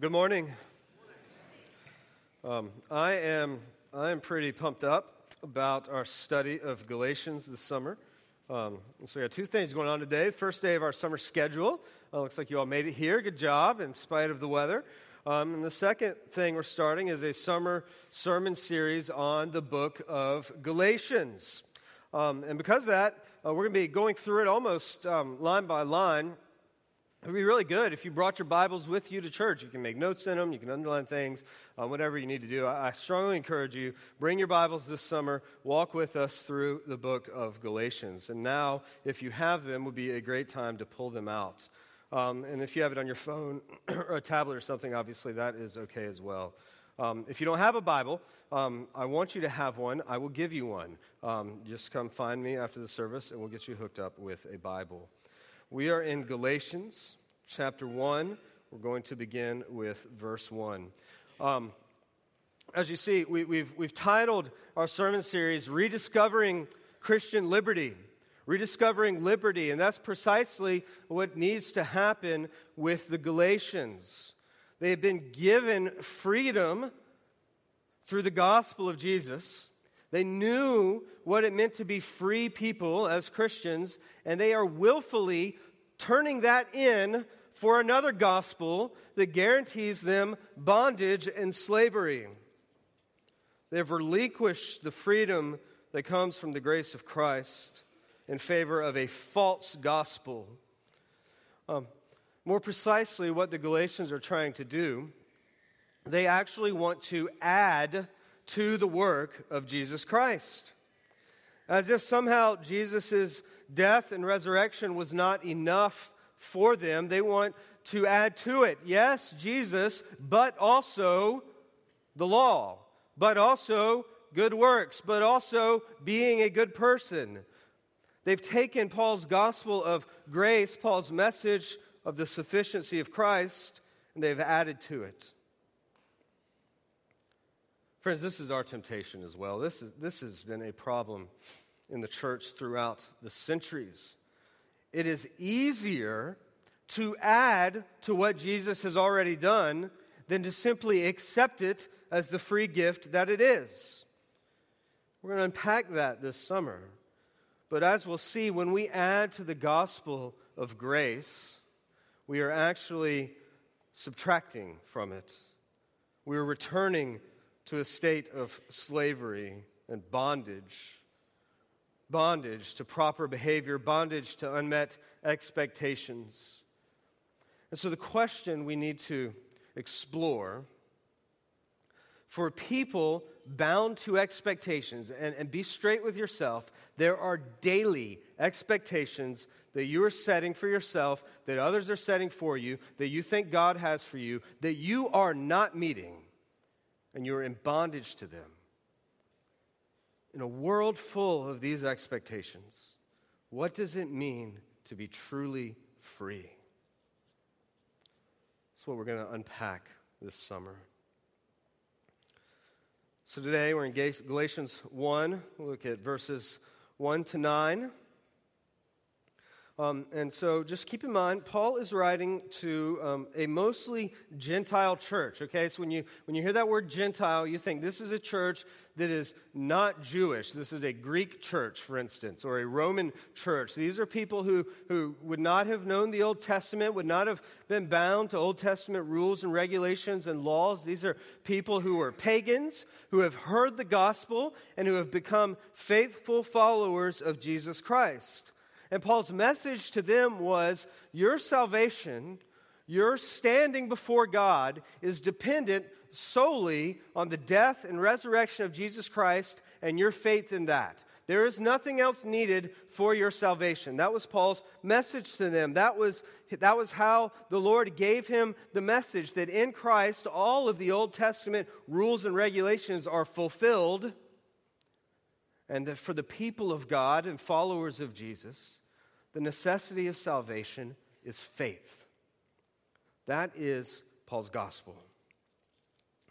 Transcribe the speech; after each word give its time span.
Good 0.00 0.12
morning. 0.12 0.50
Um, 2.42 2.70
I 2.90 3.12
am 3.16 3.60
I 3.92 4.08
am 4.12 4.20
pretty 4.20 4.50
pumped 4.50 4.82
up 4.82 5.34
about 5.42 5.90
our 5.90 6.06
study 6.06 6.58
of 6.58 6.86
Galatians 6.86 7.44
this 7.44 7.60
summer. 7.60 7.98
Um, 8.48 8.78
so 9.04 9.20
we 9.20 9.24
got 9.24 9.30
two 9.30 9.44
things 9.44 9.74
going 9.74 9.88
on 9.88 10.00
today. 10.00 10.30
First 10.30 10.62
day 10.62 10.74
of 10.74 10.82
our 10.82 10.94
summer 10.94 11.18
schedule. 11.18 11.82
Uh, 12.14 12.22
looks 12.22 12.38
like 12.38 12.48
you 12.48 12.58
all 12.58 12.64
made 12.64 12.86
it 12.86 12.92
here. 12.92 13.20
Good 13.20 13.36
job 13.36 13.82
in 13.82 13.92
spite 13.92 14.30
of 14.30 14.40
the 14.40 14.48
weather. 14.48 14.86
Um, 15.26 15.52
and 15.52 15.62
the 15.62 15.70
second 15.70 16.14
thing 16.32 16.54
we're 16.54 16.62
starting 16.62 17.08
is 17.08 17.22
a 17.22 17.34
summer 17.34 17.84
sermon 18.10 18.54
series 18.54 19.10
on 19.10 19.50
the 19.50 19.60
book 19.60 20.00
of 20.08 20.50
Galatians. 20.62 21.62
Um, 22.14 22.42
and 22.44 22.56
because 22.56 22.84
of 22.84 22.88
that, 22.88 23.18
uh, 23.44 23.52
we're 23.52 23.64
going 23.64 23.74
to 23.74 23.80
be 23.80 23.88
going 23.88 24.14
through 24.14 24.40
it 24.40 24.48
almost 24.48 25.04
um, 25.04 25.42
line 25.42 25.66
by 25.66 25.82
line. 25.82 26.36
It 27.22 27.26
would 27.26 27.34
be 27.34 27.44
really 27.44 27.64
good 27.64 27.92
if 27.92 28.06
you 28.06 28.10
brought 28.10 28.38
your 28.38 28.46
Bibles 28.46 28.88
with 28.88 29.12
you 29.12 29.20
to 29.20 29.28
church. 29.28 29.62
You 29.62 29.68
can 29.68 29.82
make 29.82 29.94
notes 29.94 30.26
in 30.26 30.38
them, 30.38 30.54
you 30.54 30.58
can 30.58 30.70
underline 30.70 31.04
things, 31.04 31.44
uh, 31.78 31.86
whatever 31.86 32.16
you 32.16 32.26
need 32.26 32.40
to 32.40 32.46
do. 32.48 32.64
I, 32.64 32.88
I, 32.88 32.92
strongly 32.92 33.36
encourage 33.36 33.76
you, 33.76 33.92
bring 34.18 34.38
your 34.38 34.48
Bibles 34.48 34.86
this 34.86 35.02
summer, 35.02 35.42
walk 35.62 35.92
with 35.92 36.16
us 36.16 36.40
through 36.40 36.80
the 36.86 36.96
book 36.96 37.28
of 37.34 37.60
Galatians. 37.60 38.30
And 38.30 38.42
now, 38.42 38.80
if 39.04 39.22
you 39.22 39.30
have 39.32 39.64
them, 39.64 39.84
would 39.84 39.94
be 39.94 40.12
a 40.12 40.20
great 40.22 40.48
time 40.48 40.78
to 40.78 40.86
pull 40.86 41.10
them 41.10 41.28
out. 41.28 41.68
Um, 42.10 42.44
and 42.44 42.62
if 42.62 42.74
you 42.74 42.82
have 42.82 42.90
it 42.90 42.96
on 42.96 43.04
your 43.04 43.16
phone 43.16 43.60
or 43.90 44.16
a 44.16 44.20
tablet 44.22 44.54
or 44.54 44.62
something, 44.62 44.94
obviously 44.94 45.34
that 45.34 45.56
is 45.56 45.76
okay 45.76 46.06
as 46.06 46.22
well. 46.22 46.54
Um, 46.98 47.26
if 47.28 47.38
you 47.38 47.44
don't 47.44 47.58
have 47.58 47.74
a 47.74 47.82
Bible, 47.82 48.22
um, 48.50 48.88
I 48.94 49.04
want 49.04 49.34
you 49.34 49.42
to 49.42 49.48
have 49.50 49.76
one. 49.76 50.00
I 50.08 50.16
will 50.16 50.30
give 50.30 50.54
you 50.54 50.64
one. 50.64 50.96
Um, 51.22 51.58
just 51.68 51.92
come 51.92 52.08
find 52.08 52.42
me 52.42 52.56
after 52.56 52.80
the 52.80 52.88
service, 52.88 53.30
and 53.30 53.40
we'll 53.40 53.50
get 53.50 53.68
you 53.68 53.74
hooked 53.74 53.98
up 53.98 54.18
with 54.18 54.46
a 54.50 54.56
Bible. 54.56 55.06
We 55.72 55.88
are 55.90 56.02
in 56.02 56.24
Galatians 56.24 57.14
chapter 57.46 57.86
1. 57.86 58.36
We're 58.72 58.78
going 58.80 59.04
to 59.04 59.14
begin 59.14 59.62
with 59.68 60.04
verse 60.18 60.50
1. 60.50 60.88
Um, 61.40 61.70
as 62.74 62.90
you 62.90 62.96
see, 62.96 63.22
we, 63.22 63.44
we've, 63.44 63.72
we've 63.76 63.94
titled 63.94 64.50
our 64.76 64.88
sermon 64.88 65.22
series 65.22 65.70
Rediscovering 65.70 66.66
Christian 66.98 67.50
Liberty. 67.50 67.94
Rediscovering 68.46 69.22
liberty, 69.22 69.70
and 69.70 69.80
that's 69.80 69.96
precisely 69.96 70.84
what 71.06 71.36
needs 71.36 71.70
to 71.72 71.84
happen 71.84 72.48
with 72.74 73.08
the 73.08 73.18
Galatians. 73.18 74.32
They 74.80 74.90
have 74.90 75.00
been 75.00 75.30
given 75.30 75.92
freedom 76.00 76.90
through 78.06 78.22
the 78.22 78.32
gospel 78.32 78.88
of 78.88 78.96
Jesus. 78.98 79.68
They 80.10 80.24
knew 80.24 81.04
what 81.24 81.44
it 81.44 81.52
meant 81.52 81.74
to 81.74 81.84
be 81.84 82.00
free 82.00 82.48
people 82.48 83.06
as 83.06 83.28
Christians, 83.28 83.98
and 84.24 84.40
they 84.40 84.52
are 84.54 84.66
willfully 84.66 85.58
turning 85.98 86.40
that 86.40 86.74
in 86.74 87.24
for 87.54 87.78
another 87.78 88.10
gospel 88.10 88.94
that 89.16 89.32
guarantees 89.32 90.00
them 90.00 90.36
bondage 90.56 91.28
and 91.28 91.54
slavery. 91.54 92.26
They've 93.70 93.90
relinquished 93.90 94.82
the 94.82 94.90
freedom 94.90 95.58
that 95.92 96.04
comes 96.04 96.36
from 96.36 96.52
the 96.52 96.60
grace 96.60 96.94
of 96.94 97.04
Christ 97.04 97.84
in 98.26 98.38
favor 98.38 98.80
of 98.80 98.96
a 98.96 99.06
false 99.06 99.76
gospel. 99.80 100.48
Um, 101.68 101.86
more 102.44 102.60
precisely, 102.60 103.30
what 103.30 103.50
the 103.50 103.58
Galatians 103.58 104.10
are 104.10 104.18
trying 104.18 104.54
to 104.54 104.64
do, 104.64 105.10
they 106.04 106.26
actually 106.26 106.72
want 106.72 107.02
to 107.02 107.28
add 107.40 108.08
to 108.50 108.76
the 108.76 108.86
work 108.86 109.44
of 109.50 109.66
Jesus 109.66 110.04
Christ. 110.04 110.72
As 111.68 111.88
if 111.88 112.02
somehow 112.02 112.56
Jesus' 112.56 113.42
death 113.72 114.12
and 114.12 114.26
resurrection 114.26 114.94
was 114.94 115.14
not 115.14 115.44
enough 115.44 116.12
for 116.38 116.74
them, 116.74 117.08
they 117.08 117.20
want 117.20 117.54
to 117.84 118.06
add 118.06 118.36
to 118.38 118.64
it. 118.64 118.78
Yes, 118.84 119.34
Jesus, 119.38 120.02
but 120.18 120.58
also 120.58 121.44
the 122.16 122.26
law, 122.26 122.78
but 123.16 123.38
also 123.38 124.04
good 124.34 124.54
works, 124.54 125.00
but 125.04 125.22
also 125.22 125.82
being 126.04 126.42
a 126.42 126.50
good 126.50 126.74
person. 126.74 127.40
They've 128.24 128.40
taken 128.40 128.88
Paul's 128.88 129.24
gospel 129.24 129.82
of 129.82 130.06
grace, 130.30 130.76
Paul's 130.76 131.10
message 131.12 131.76
of 132.04 132.16
the 132.16 132.26
sufficiency 132.26 133.00
of 133.00 133.10
Christ, 133.10 133.80
and 134.14 134.22
they've 134.22 134.40
added 134.40 134.80
to 134.82 135.04
it. 135.04 135.30
Friends, 138.00 138.22
this 138.22 138.40
is 138.40 138.50
our 138.50 138.64
temptation 138.64 139.22
as 139.22 139.36
well. 139.36 139.58
This, 139.58 139.82
is, 139.82 139.92
this 140.00 140.20
has 140.20 140.42
been 140.42 140.62
a 140.62 140.72
problem 140.72 141.28
in 141.90 142.00
the 142.00 142.08
church 142.08 142.54
throughout 142.56 143.06
the 143.20 143.28
centuries. 143.28 144.14
It 144.90 145.06
is 145.06 145.28
easier 145.38 146.38
to 146.88 147.14
add 147.20 147.84
to 148.02 148.14
what 148.14 148.38
Jesus 148.38 148.80
has 148.82 148.96
already 148.96 149.36
done 149.36 149.90
than 150.28 150.42
to 150.44 150.50
simply 150.50 151.06
accept 151.06 151.60
it 151.60 151.88
as 152.10 152.28
the 152.28 152.38
free 152.38 152.66
gift 152.66 153.12
that 153.12 153.28
it 153.28 153.42
is. 153.42 154.06
We're 155.20 155.32
going 155.36 155.40
to 155.40 155.44
unpack 155.44 155.92
that 155.92 156.22
this 156.22 156.38
summer. 156.38 156.80
But 157.68 157.82
as 157.82 158.06
we'll 158.06 158.16
see, 158.16 158.50
when 158.50 158.72
we 158.72 158.88
add 158.88 159.32
to 159.32 159.44
the 159.44 159.54
gospel 159.54 160.34
of 160.56 160.78
grace, 160.78 161.58
we 162.26 162.40
are 162.40 162.50
actually 162.50 163.32
subtracting 163.92 164.78
from 164.86 165.12
it. 165.12 165.30
We 166.24 166.38
are 166.38 166.44
returning 166.44 167.20
to 167.70 167.78
a 167.78 167.84
state 167.84 168.28
of 168.34 168.60
slavery 168.68 169.64
and 169.88 170.02
bondage. 170.10 171.00
Bondage 172.10 172.74
to 172.74 172.84
proper 172.84 173.28
behavior, 173.28 173.78
bondage 173.78 174.34
to 174.36 174.56
unmet 174.56 174.96
expectations. 175.24 176.62
And 177.70 177.78
so, 177.78 177.88
the 177.88 177.96
question 177.96 178.64
we 178.64 178.74
need 178.74 178.98
to 179.00 179.32
explore 179.76 180.64
for 182.28 182.50
people 182.50 183.22
bound 183.46 183.98
to 183.98 184.18
expectations, 184.18 185.12
and, 185.12 185.36
and 185.36 185.48
be 185.48 185.62
straight 185.62 186.02
with 186.02 186.16
yourself, 186.16 186.64
there 186.96 187.18
are 187.18 187.36
daily 187.60 188.18
expectations 188.40 189.46
that 189.74 189.84
you 189.84 190.02
are 190.02 190.10
setting 190.10 190.54
for 190.54 190.66
yourself, 190.66 191.22
that 191.46 191.58
others 191.58 191.88
are 191.88 191.96
setting 191.96 192.30
for 192.30 192.56
you, 192.56 192.78
that 192.98 193.08
you 193.08 193.22
think 193.22 193.52
God 193.52 193.76
has 193.76 194.02
for 194.02 194.18
you, 194.18 194.42
that 194.60 194.74
you 194.74 195.08
are 195.10 195.34
not 195.34 195.76
meeting, 195.76 196.16
and 197.14 197.26
you're 197.26 197.42
in 197.42 197.56
bondage 197.62 198.14
to 198.16 198.26
them. 198.26 198.50
In 200.32 200.40
a 200.40 200.46
world 200.46 200.96
full 200.96 201.48
of 201.48 201.60
these 201.60 201.82
expectations, 201.82 202.84
what 203.50 203.74
does 203.74 203.96
it 203.96 204.10
mean 204.10 204.58
to 204.84 204.94
be 204.94 205.08
truly 205.08 205.76
free? 205.98 206.50
That's 208.74 208.86
what 208.86 208.96
we're 208.96 209.04
going 209.04 209.26
to 209.26 209.32
unpack 209.32 209.90
this 210.22 210.34
summer. 210.34 210.76
So 213.24 213.42
today 213.42 213.74
we're 213.74 213.86
in 213.86 213.92
Galatians 213.92 214.80
1. 214.90 215.42
We'll 215.58 215.68
look 215.68 215.86
at 215.86 215.98
verses 215.98 216.60
1 216.96 217.24
to 217.24 217.38
9. 217.38 217.90
Um, 219.80 220.04
and 220.12 220.30
so 220.30 220.62
just 220.62 220.86
keep 220.86 221.04
in 221.04 221.10
mind, 221.10 221.46
Paul 221.46 221.78
is 221.78 221.90
writing 221.90 222.42
to 222.60 222.98
um, 223.02 223.26
a 223.34 223.46
mostly 223.46 224.12
Gentile 224.36 224.94
church, 224.94 225.40
okay? 225.40 225.70
So 225.70 225.80
when 225.80 225.90
you, 225.90 226.04
when 226.26 226.34
you 226.34 226.42
hear 226.42 226.52
that 226.52 226.68
word 226.68 226.90
Gentile, 226.90 227.46
you 227.46 227.56
think 227.56 227.80
this 227.80 228.02
is 228.02 228.10
a 228.10 228.18
church 228.18 228.66
that 228.98 229.08
is 229.08 229.32
not 229.54 230.02
Jewish. 230.02 230.52
This 230.52 230.74
is 230.74 230.82
a 230.82 230.92
Greek 230.92 231.40
church, 231.40 231.80
for 231.80 231.96
instance, 231.96 232.44
or 232.44 232.58
a 232.58 232.66
Roman 232.66 233.10
church. 233.34 233.74
These 233.74 233.98
are 233.98 234.04
people 234.04 234.42
who, 234.42 234.66
who 234.88 235.16
would 235.22 235.40
not 235.40 235.66
have 235.66 235.86
known 235.86 236.10
the 236.10 236.24
Old 236.24 236.40
Testament, 236.40 236.92
would 236.92 237.06
not 237.06 237.26
have 237.26 237.40
been 237.66 237.86
bound 237.86 238.28
to 238.30 238.36
Old 238.36 238.58
Testament 238.58 239.06
rules 239.06 239.44
and 239.44 239.52
regulations 239.52 240.26
and 240.26 240.44
laws. 240.44 240.84
These 240.84 241.06
are 241.06 241.16
people 241.42 241.80
who 241.80 241.98
are 242.02 242.12
pagans, 242.12 242.84
who 243.12 243.20
have 243.20 243.34
heard 243.34 243.78
the 243.78 243.84
gospel, 243.84 244.54
and 244.76 244.86
who 244.86 244.94
have 244.96 245.10
become 245.10 245.56
faithful 245.72 246.42
followers 246.42 247.22
of 247.22 247.40
Jesus 247.40 247.80
Christ. 247.80 248.52
And 248.90 249.02
Paul's 249.02 249.32
message 249.32 249.92
to 249.92 250.02
them 250.02 250.40
was 250.40 250.86
your 251.12 251.38
salvation, 251.38 252.38
your 252.86 253.16
standing 253.16 253.88
before 253.88 254.26
God, 254.26 254.82
is 255.00 255.20
dependent 255.20 255.86
solely 256.10 257.00
on 257.14 257.28
the 257.28 257.36
death 257.36 257.84
and 257.84 258.00
resurrection 258.00 258.64
of 258.64 258.72
Jesus 258.72 259.08
Christ 259.08 259.60
and 259.80 259.98
your 259.98 260.10
faith 260.10 260.52
in 260.52 260.66
that. 260.66 261.04
There 261.30 261.46
is 261.46 261.60
nothing 261.60 262.00
else 262.00 262.24
needed 262.24 262.70
for 262.88 263.14
your 263.14 263.30
salvation. 263.30 263.98
That 263.98 264.12
was 264.12 264.26
Paul's 264.26 264.62
message 264.82 265.36
to 265.36 265.48
them. 265.48 265.74
That 265.74 265.96
was, 265.96 266.24
that 266.50 266.76
was 266.76 266.90
how 266.90 267.30
the 267.50 267.60
Lord 267.60 267.94
gave 267.94 268.26
him 268.26 268.56
the 268.72 268.80
message 268.80 269.34
that 269.34 269.48
in 269.48 269.70
Christ 269.70 270.26
all 270.26 270.68
of 270.68 270.76
the 270.76 270.90
Old 270.90 271.12
Testament 271.12 271.68
rules 271.86 272.24
and 272.24 272.34
regulations 272.34 273.06
are 273.06 273.24
fulfilled. 273.24 274.12
And 275.70 275.86
that 275.86 275.98
for 275.98 276.12
the 276.12 276.24
people 276.24 276.72
of 276.72 276.88
God 276.88 277.26
and 277.26 277.40
followers 277.40 278.00
of 278.00 278.12
Jesus, 278.12 278.80
the 279.32 279.40
necessity 279.40 280.08
of 280.08 280.16
salvation 280.16 280.96
is 281.24 281.40
faith. 281.40 282.06
That 283.28 283.52
is 283.54 284.02
Paul's 284.26 284.50
gospel. 284.50 284.96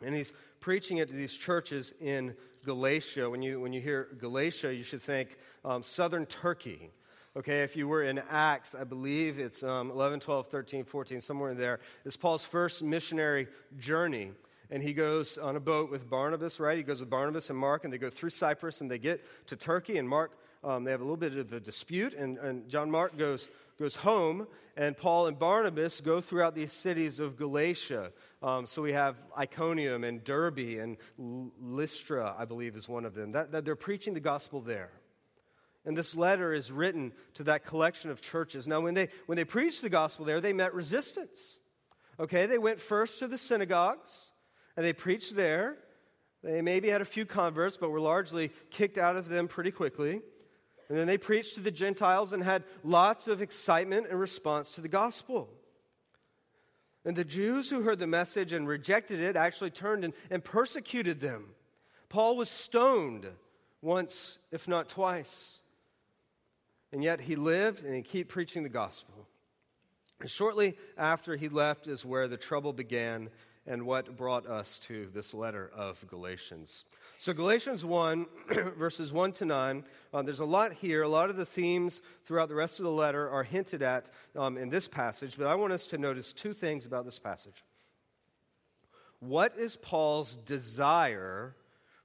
And 0.04 0.14
he's 0.14 0.34
preaching 0.60 0.98
it 0.98 1.08
to 1.08 1.14
these 1.14 1.36
churches 1.36 1.94
in 2.02 2.36
Galatia. 2.66 3.30
When 3.30 3.42
you, 3.42 3.62
when 3.62 3.72
you 3.72 3.80
hear 3.80 4.10
Galatia, 4.20 4.74
you 4.74 4.84
should 4.84 5.02
think 5.02 5.38
um, 5.64 5.84
southern 5.84 6.26
Turkey. 6.26 6.92
Okay, 7.38 7.64
if 7.64 7.78
you 7.78 7.88
were 7.88 8.04
in 8.04 8.22
Acts, 8.30 8.76
I 8.76 8.84
believe 8.84 9.40
it's 9.40 9.64
um, 9.64 9.92
11, 9.92 10.20
12, 10.20 10.48
13, 10.48 10.84
14, 10.84 11.22
somewhere 11.22 11.52
in 11.52 11.58
there, 11.58 11.80
is 12.04 12.18
Paul's 12.18 12.44
first 12.44 12.84
missionary 12.84 13.48
journey. 13.78 14.32
And 14.72 14.84
he 14.84 14.94
goes 14.94 15.38
on 15.38 15.56
a 15.56 15.60
boat 15.60 15.90
with 15.90 16.10
Barnabas, 16.10 16.60
right? 16.60 16.78
He 16.78 16.84
goes 16.84 17.00
with 17.00 17.10
Barnabas 17.10 17.50
and 17.50 17.58
Mark, 17.58 17.84
and 17.84 17.94
they 17.94 17.98
go 17.98 18.10
through 18.10 18.30
Cyprus 18.30 18.82
and 18.82 18.92
they 18.92 19.00
get 19.00 19.24
to 19.48 19.56
Turkey. 19.56 19.98
And 19.98 20.08
Mark, 20.08 20.32
um, 20.64 20.84
they 20.84 20.92
have 20.92 21.02
a 21.02 21.04
little 21.04 21.18
bit 21.18 21.36
of 21.38 21.52
a 21.54 21.60
dispute, 21.60 22.14
and, 22.14 22.38
and 22.38 22.70
John 22.70 22.92
Mark 22.92 23.18
goes, 23.18 23.48
goes 23.80 23.96
home, 23.96 24.46
and 24.78 24.96
Paul 24.96 25.28
and 25.28 25.40
Barnabas 25.40 26.02
go 26.02 26.22
throughout 26.22 26.54
these 26.54 26.72
cities 26.72 27.20
of 27.20 27.36
Galatia. 27.36 28.12
Um, 28.44 28.68
so 28.68 28.82
we 28.82 28.92
have 28.92 29.16
Iconium 29.38 30.04
and 30.04 30.24
Derbe 30.24 30.80
and 30.80 30.98
Lystra, 31.60 32.36
I 32.38 32.46
believe, 32.46 32.76
is 32.76 32.88
one 32.88 33.06
of 33.06 33.16
them. 33.16 33.32
That, 33.32 33.52
that 33.52 33.66
they're 33.66 33.76
preaching 33.76 34.14
the 34.14 34.20
gospel 34.20 34.62
there. 34.62 34.92
And 35.86 35.98
this 35.98 36.16
letter 36.16 36.54
is 36.54 36.72
written 36.72 37.14
to 37.36 37.44
that 37.46 37.66
collection 37.66 38.12
of 38.12 38.22
churches. 38.22 38.68
Now, 38.68 38.82
when 38.82 38.94
they, 38.94 39.10
when 39.26 39.38
they 39.38 39.46
preached 39.46 39.82
the 39.82 39.90
gospel 39.90 40.26
there, 40.26 40.42
they 40.42 40.54
met 40.54 40.74
resistance. 40.76 41.60
Okay, 42.20 42.46
they 42.46 42.58
went 42.58 42.82
first 42.82 43.20
to 43.20 43.28
the 43.28 43.38
synagogues 43.38 44.30
and 44.80 44.86
they 44.86 44.94
preached 44.94 45.36
there. 45.36 45.76
They 46.42 46.62
maybe 46.62 46.88
had 46.88 47.02
a 47.02 47.06
few 47.06 47.26
converts, 47.26 47.76
but 47.76 47.90
were 47.90 48.00
largely 48.00 48.50
kicked 48.70 48.98
out 48.98 49.18
of 49.18 49.28
them 49.28 49.50
pretty 49.50 49.72
quickly. 49.72 50.22
And 50.88 50.98
then 50.98 51.06
they 51.06 51.18
preached 51.18 51.56
to 51.56 51.60
the 51.60 51.70
Gentiles 51.70 52.32
and 52.32 52.42
had 52.42 52.64
lots 52.82 53.28
of 53.28 53.42
excitement 53.42 54.08
in 54.08 54.18
response 54.18 54.72
to 54.72 54.82
the 54.82 54.88
gospel. 54.88 55.50
And 57.04 57.14
the 57.14 57.26
Jews 57.26 57.70
who 57.70 57.82
heard 57.82 58.00
the 58.00 58.08
message 58.08 58.54
and 58.54 58.66
rejected 58.66 59.20
it 59.20 59.36
actually 59.36 59.72
turned 59.72 60.06
and, 60.06 60.14
and 60.30 60.42
persecuted 60.42 61.20
them. 61.20 61.48
Paul 62.08 62.38
was 62.38 62.50
stoned 62.50 63.28
once, 63.82 64.38
if 64.50 64.66
not 64.66 64.88
twice. 64.88 65.60
And 66.94 67.04
yet 67.04 67.20
he 67.20 67.36
lived 67.36 67.84
and 67.84 67.94
he 67.94 68.02
kept 68.02 68.30
preaching 68.30 68.64
the 68.64 68.70
gospel. 68.70 69.28
And 70.22 70.30
shortly 70.30 70.78
after 70.98 71.36
he 71.36 71.50
left 71.50 71.88
is 71.88 72.06
where 72.06 72.30
the 72.30 72.38
trouble 72.38 72.72
began 72.72 73.30
and 73.68 73.86
what 73.86 74.18
brought 74.18 74.48
us 74.48 74.80
to 74.80 75.08
this 75.14 75.34
letter 75.34 75.70
of 75.76 76.04
Galatians. 76.08 76.86
So, 77.18 77.34
Galatians 77.34 77.84
1, 77.84 78.26
verses 78.78 79.12
1 79.12 79.34
to 79.34 79.46
9, 79.46 79.84
uh, 80.14 80.22
there's 80.22 80.40
a 80.40 80.46
lot 80.46 80.74
here. 80.74 81.04
A 81.04 81.08
lot 81.08 81.30
of 81.30 81.36
the 81.36 81.46
themes 81.46 82.02
throughout 82.26 82.50
the 82.50 82.56
rest 82.56 82.80
of 82.80 82.86
the 82.86 82.92
letter 82.92 83.30
are 83.30 83.44
hinted 83.44 83.82
at 83.82 84.10
um, 84.36 84.58
in 84.58 84.70
this 84.70 84.88
passage, 84.88 85.38
but 85.38 85.48
I 85.48 85.56
want 85.56 85.74
us 85.74 85.88
to 85.88 85.98
notice 85.98 86.34
two 86.34 86.54
things 86.54 86.86
about 86.86 87.06
this 87.06 87.20
passage. 87.20 87.64
What 89.20 89.58
is 89.58 89.76
Paul's 89.76 90.38
desire 90.38 91.56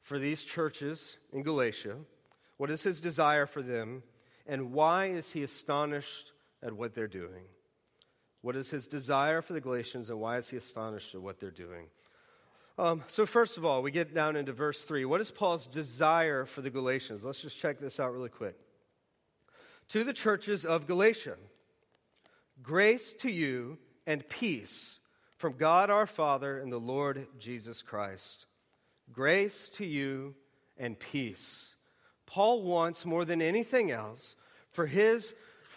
for 0.02 0.18
these 0.18 0.42
churches 0.42 1.16
in 1.32 1.42
Galatia? 1.42 1.96
What 2.56 2.70
is 2.70 2.82
his 2.82 3.00
desire 3.00 3.46
for 3.46 3.62
them? 3.62 4.02
And 4.46 4.72
why 4.72 5.06
is 5.06 5.30
he 5.30 5.42
astonished 5.42 6.32
at 6.62 6.72
what 6.72 6.94
they're 6.94 7.06
doing? 7.06 7.44
What 8.44 8.56
is 8.56 8.68
his 8.68 8.86
desire 8.86 9.40
for 9.40 9.54
the 9.54 9.60
Galatians, 9.60 10.10
and 10.10 10.20
why 10.20 10.36
is 10.36 10.50
he 10.50 10.58
astonished 10.58 11.14
at 11.14 11.22
what 11.22 11.40
they're 11.40 11.50
doing? 11.50 11.86
Um, 12.76 13.02
so, 13.06 13.24
first 13.24 13.56
of 13.56 13.64
all, 13.64 13.80
we 13.80 13.90
get 13.90 14.14
down 14.14 14.36
into 14.36 14.52
verse 14.52 14.82
3. 14.82 15.06
What 15.06 15.22
is 15.22 15.30
Paul's 15.30 15.66
desire 15.66 16.44
for 16.44 16.60
the 16.60 16.68
Galatians? 16.68 17.24
Let's 17.24 17.40
just 17.40 17.58
check 17.58 17.80
this 17.80 17.98
out 17.98 18.12
really 18.12 18.28
quick. 18.28 18.54
To 19.88 20.04
the 20.04 20.12
churches 20.12 20.66
of 20.66 20.86
Galatia, 20.86 21.36
grace 22.62 23.14
to 23.20 23.32
you 23.32 23.78
and 24.06 24.28
peace 24.28 24.98
from 25.38 25.54
God 25.54 25.88
our 25.88 26.06
Father 26.06 26.58
and 26.58 26.70
the 26.70 26.76
Lord 26.76 27.26
Jesus 27.38 27.80
Christ. 27.80 28.44
Grace 29.10 29.70
to 29.70 29.86
you 29.86 30.34
and 30.76 30.98
peace. 30.98 31.72
Paul 32.26 32.62
wants 32.62 33.06
more 33.06 33.24
than 33.24 33.40
anything 33.40 33.90
else 33.90 34.36
for 34.70 34.84
his 34.84 35.32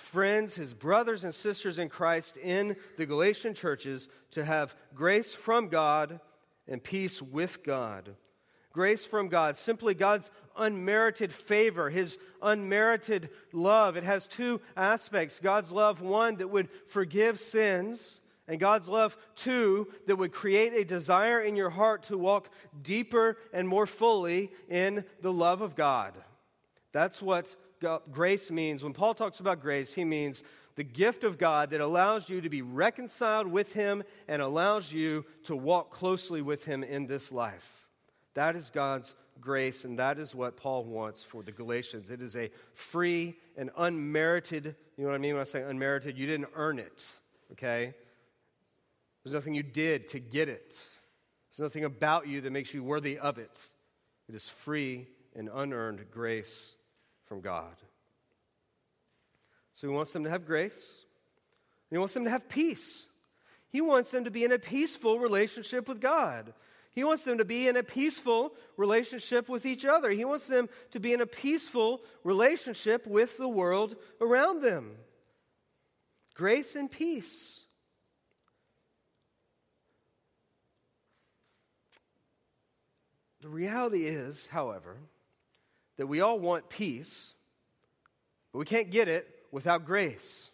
friends, 0.08 0.56
his 0.56 0.74
brothers 0.74 1.24
and 1.24 1.36
sisters 1.36 1.78
in 1.78 1.90
Christ 1.90 2.38
in 2.38 2.78
the 2.98 3.06
Galatian 3.06 3.54
churches 3.54 4.08
to 4.32 4.44
have 4.44 4.76
grace 4.96 5.34
from 5.34 5.68
God 5.68 6.20
and 6.68 6.84
peace 6.84 7.22
with 7.22 7.64
God. 7.64 8.16
Grace 8.72 9.04
from 9.04 9.28
God, 9.28 9.58
simply 9.58 9.94
God's 9.94 10.32
unmerited 10.56 11.34
favor, 11.34 11.90
his 11.90 12.18
unmerited 12.42 13.30
love. 13.52 13.98
It 13.98 14.04
has 14.04 14.28
two 14.28 14.62
aspects 14.76 15.40
God's 15.40 15.72
love, 15.72 16.02
one, 16.02 16.38
that 16.38 16.50
would 16.50 16.70
forgive 16.88 17.40
sins, 17.40 18.22
and 18.48 18.60
God's 18.60 18.88
love, 18.88 19.18
two, 19.36 19.88
that 20.06 20.16
would 20.16 20.32
create 20.32 20.74
a 20.74 20.86
desire 20.86 21.42
in 21.42 21.56
your 21.56 21.70
heart 21.70 22.04
to 22.04 22.18
walk 22.18 22.50
deeper 22.82 23.38
and 23.52 23.68
more 23.68 23.86
fully 23.86 24.52
in 24.70 25.04
the 25.22 25.34
love 25.34 25.62
of 25.62 25.76
God. 25.76 26.14
That's 26.94 27.22
what 27.22 27.54
grace 28.12 28.52
means. 28.52 28.84
When 28.84 28.94
Paul 28.94 29.14
talks 29.14 29.40
about 29.40 29.62
grace, 29.62 29.94
he 29.94 30.04
means 30.04 30.44
the 30.78 30.84
gift 30.84 31.24
of 31.24 31.40
God 31.40 31.72
that 31.72 31.82
allows 31.82 32.30
you 32.30 32.40
to 32.40 32.50
be 32.50 32.62
reconciled 32.62 33.48
with 33.48 33.74
Him 33.74 34.04
and 34.28 34.42
allows 34.42 34.94
you 34.94 35.26
to 35.44 35.56
walk 35.56 35.92
closely 35.92 36.42
with 36.42 36.66
Him 36.66 36.84
in 36.84 37.08
this 37.08 37.32
life. 37.32 37.88
That 38.36 38.56
is 38.56 38.70
God's 38.70 39.16
grace, 39.42 39.84
and 39.84 39.98
that 39.98 40.20
is 40.20 40.36
what 40.36 40.56
Paul 40.56 40.86
wants 40.86 41.24
for 41.24 41.42
the 41.42 41.52
Galatians. 41.52 42.12
It 42.12 42.22
is 42.22 42.36
a 42.36 42.52
free 42.76 43.36
and 43.58 43.72
unmerited, 43.76 44.76
you 44.98 45.04
know 45.04 45.10
what 45.10 45.16
I 45.16 45.20
mean 45.20 45.34
when 45.34 45.42
I 45.42 45.46
say 45.46 45.64
unmerited? 45.64 46.16
You 46.16 46.28
didn't 46.28 46.50
earn 46.56 46.78
it, 46.78 47.04
okay? 47.54 47.96
There's 49.24 49.34
nothing 49.34 49.56
you 49.56 49.64
did 49.64 50.08
to 50.10 50.20
get 50.20 50.48
it. 50.48 50.78
There's 51.50 51.66
nothing 51.66 51.86
about 51.86 52.28
you 52.28 52.40
that 52.42 52.52
makes 52.52 52.72
you 52.72 52.84
worthy 52.84 53.18
of 53.18 53.40
it. 53.40 53.66
It 54.30 54.36
is 54.36 54.48
free 54.48 55.08
and 55.36 55.50
unearned 55.52 56.06
grace 56.12 56.74
from 57.28 57.42
God. 57.42 57.76
So 59.74 59.88
he 59.88 59.94
wants 59.94 60.12
them 60.12 60.24
to 60.24 60.30
have 60.30 60.46
grace, 60.46 61.02
he 61.90 61.98
wants 61.98 62.14
them 62.14 62.24
to 62.24 62.30
have 62.30 62.50
peace. 62.50 63.06
He 63.70 63.82
wants 63.82 64.12
them 64.12 64.24
to 64.24 64.32
be 64.32 64.46
in 64.46 64.54
a 64.54 64.60
peaceful 64.60 65.20
relationship 65.20 65.90
with 65.90 66.00
God. 66.00 66.54
He 66.94 67.04
wants 67.04 67.26
them 67.26 67.38
to 67.38 67.46
be 67.46 67.68
in 67.68 67.78
a 67.78 67.84
peaceful 67.84 68.54
relationship 68.76 69.50
with 69.50 69.66
each 69.66 69.86
other. 69.86 70.10
He 70.10 70.26
wants 70.26 70.48
them 70.48 70.68
to 70.92 71.00
be 71.00 71.14
in 71.14 71.22
a 71.22 71.28
peaceful 71.28 72.02
relationship 72.24 73.06
with 73.06 73.38
the 73.38 73.48
world 73.48 73.96
around 74.20 74.64
them. 74.64 74.96
Grace 76.34 76.76
and 76.76 76.90
peace. 76.90 77.60
The 83.42 83.50
reality 83.50 84.06
is, 84.06 84.48
however, 84.50 84.98
that 85.98 86.08
we 86.08 86.22
all 86.22 86.40
want 86.40 86.70
peace, 86.70 87.34
but 88.52 88.60
we 88.60 88.66
can't 88.66 88.90
get 88.90 89.08
it 89.08 89.28
without 89.52 89.86
grace. 89.86 90.50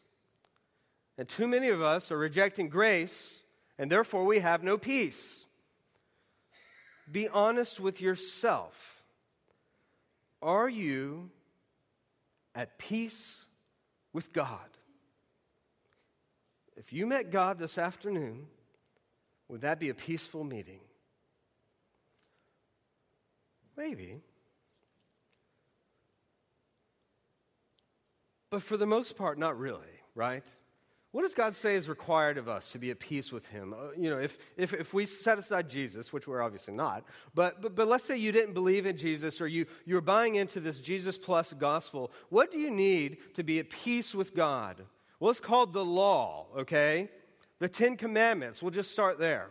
And 1.18 1.28
too 1.28 1.48
many 1.48 1.69
of 1.69 1.81
us 1.81 2.12
are 2.12 2.18
rejecting 2.18 2.69
grace, 2.69 3.42
and 3.77 3.91
therefore 3.91 4.25
we 4.25 4.39
have 4.39 4.63
no 4.63 4.77
peace. 4.77 5.46
Be 7.12 7.27
honest 7.27 7.79
with 7.79 8.01
yourself. 8.01 9.03
Are 10.41 10.70
you 10.70 11.29
at 12.56 12.77
peace 12.77 13.46
with 14.12 14.34
God? 14.34 14.60
If 16.75 16.91
you 16.91 17.06
met 17.06 17.32
God 17.32 17.60
this 17.60 17.77
afternoon, 17.77 18.48
would 19.48 19.62
that 19.62 19.79
be 19.79 19.89
a 19.89 19.94
peaceful 19.94 20.44
meeting? 20.44 20.79
Maybe. 23.77 24.22
But 28.53 28.62
for 28.62 28.77
the 28.77 28.86
most 28.86 29.17
part, 29.17 29.39
not 29.39 29.57
really, 29.57 29.79
right? 30.13 30.43
What 31.12 31.24
does 31.24 31.33
God 31.33 31.55
say 31.55 31.74
is 31.74 31.89
required 31.89 32.38
of 32.38 32.48
us 32.48 32.72
to 32.74 32.77
be 32.77 32.91
at 32.91 33.00
peace 33.00 33.31
with 33.31 33.48
Him? 33.48 33.74
Uh, 33.74 33.93
you 33.98 34.12
know, 34.12 34.19
if, 34.19 34.38
if, 34.57 34.74
if 34.74 34.93
we 34.93 35.07
set 35.07 35.39
aside 35.39 35.67
Jesus, 35.67 36.13
which 36.13 36.27
we're 36.27 36.43
obviously 36.43 36.75
not, 36.75 37.03
but, 37.33 37.63
but, 37.63 37.74
but 37.74 37.88
let's 37.88 38.05
say 38.05 38.15
you 38.15 38.31
didn't 38.31 38.53
believe 38.53 38.86
in 38.86 38.95
Jesus 38.95 39.41
or 39.41 39.48
you, 39.48 39.65
you're 39.86 40.01
buying 40.01 40.36
into 40.36 40.60
this 40.60 40.77
Jesus 40.77 41.17
plus 41.17 41.51
gospel, 41.53 42.12
what 42.29 42.51
do 42.51 42.60
you 42.60 42.69
need 42.69 43.17
to 43.33 43.43
be 43.43 43.57
at 43.57 43.72
peace 43.72 44.13
with 44.13 44.36
God? 44.36 44.83
Well, 45.19 45.31
it's 45.31 45.39
called 45.39 45.74
the 45.74 45.83
law, 45.83 46.45
okay? 46.55 47.10
The 47.57 47.67
Ten 47.67 47.98
Commandments. 47.98 48.62
We'll 48.62 48.69
just 48.69 48.91
start 48.91 49.17
there. 49.17 49.50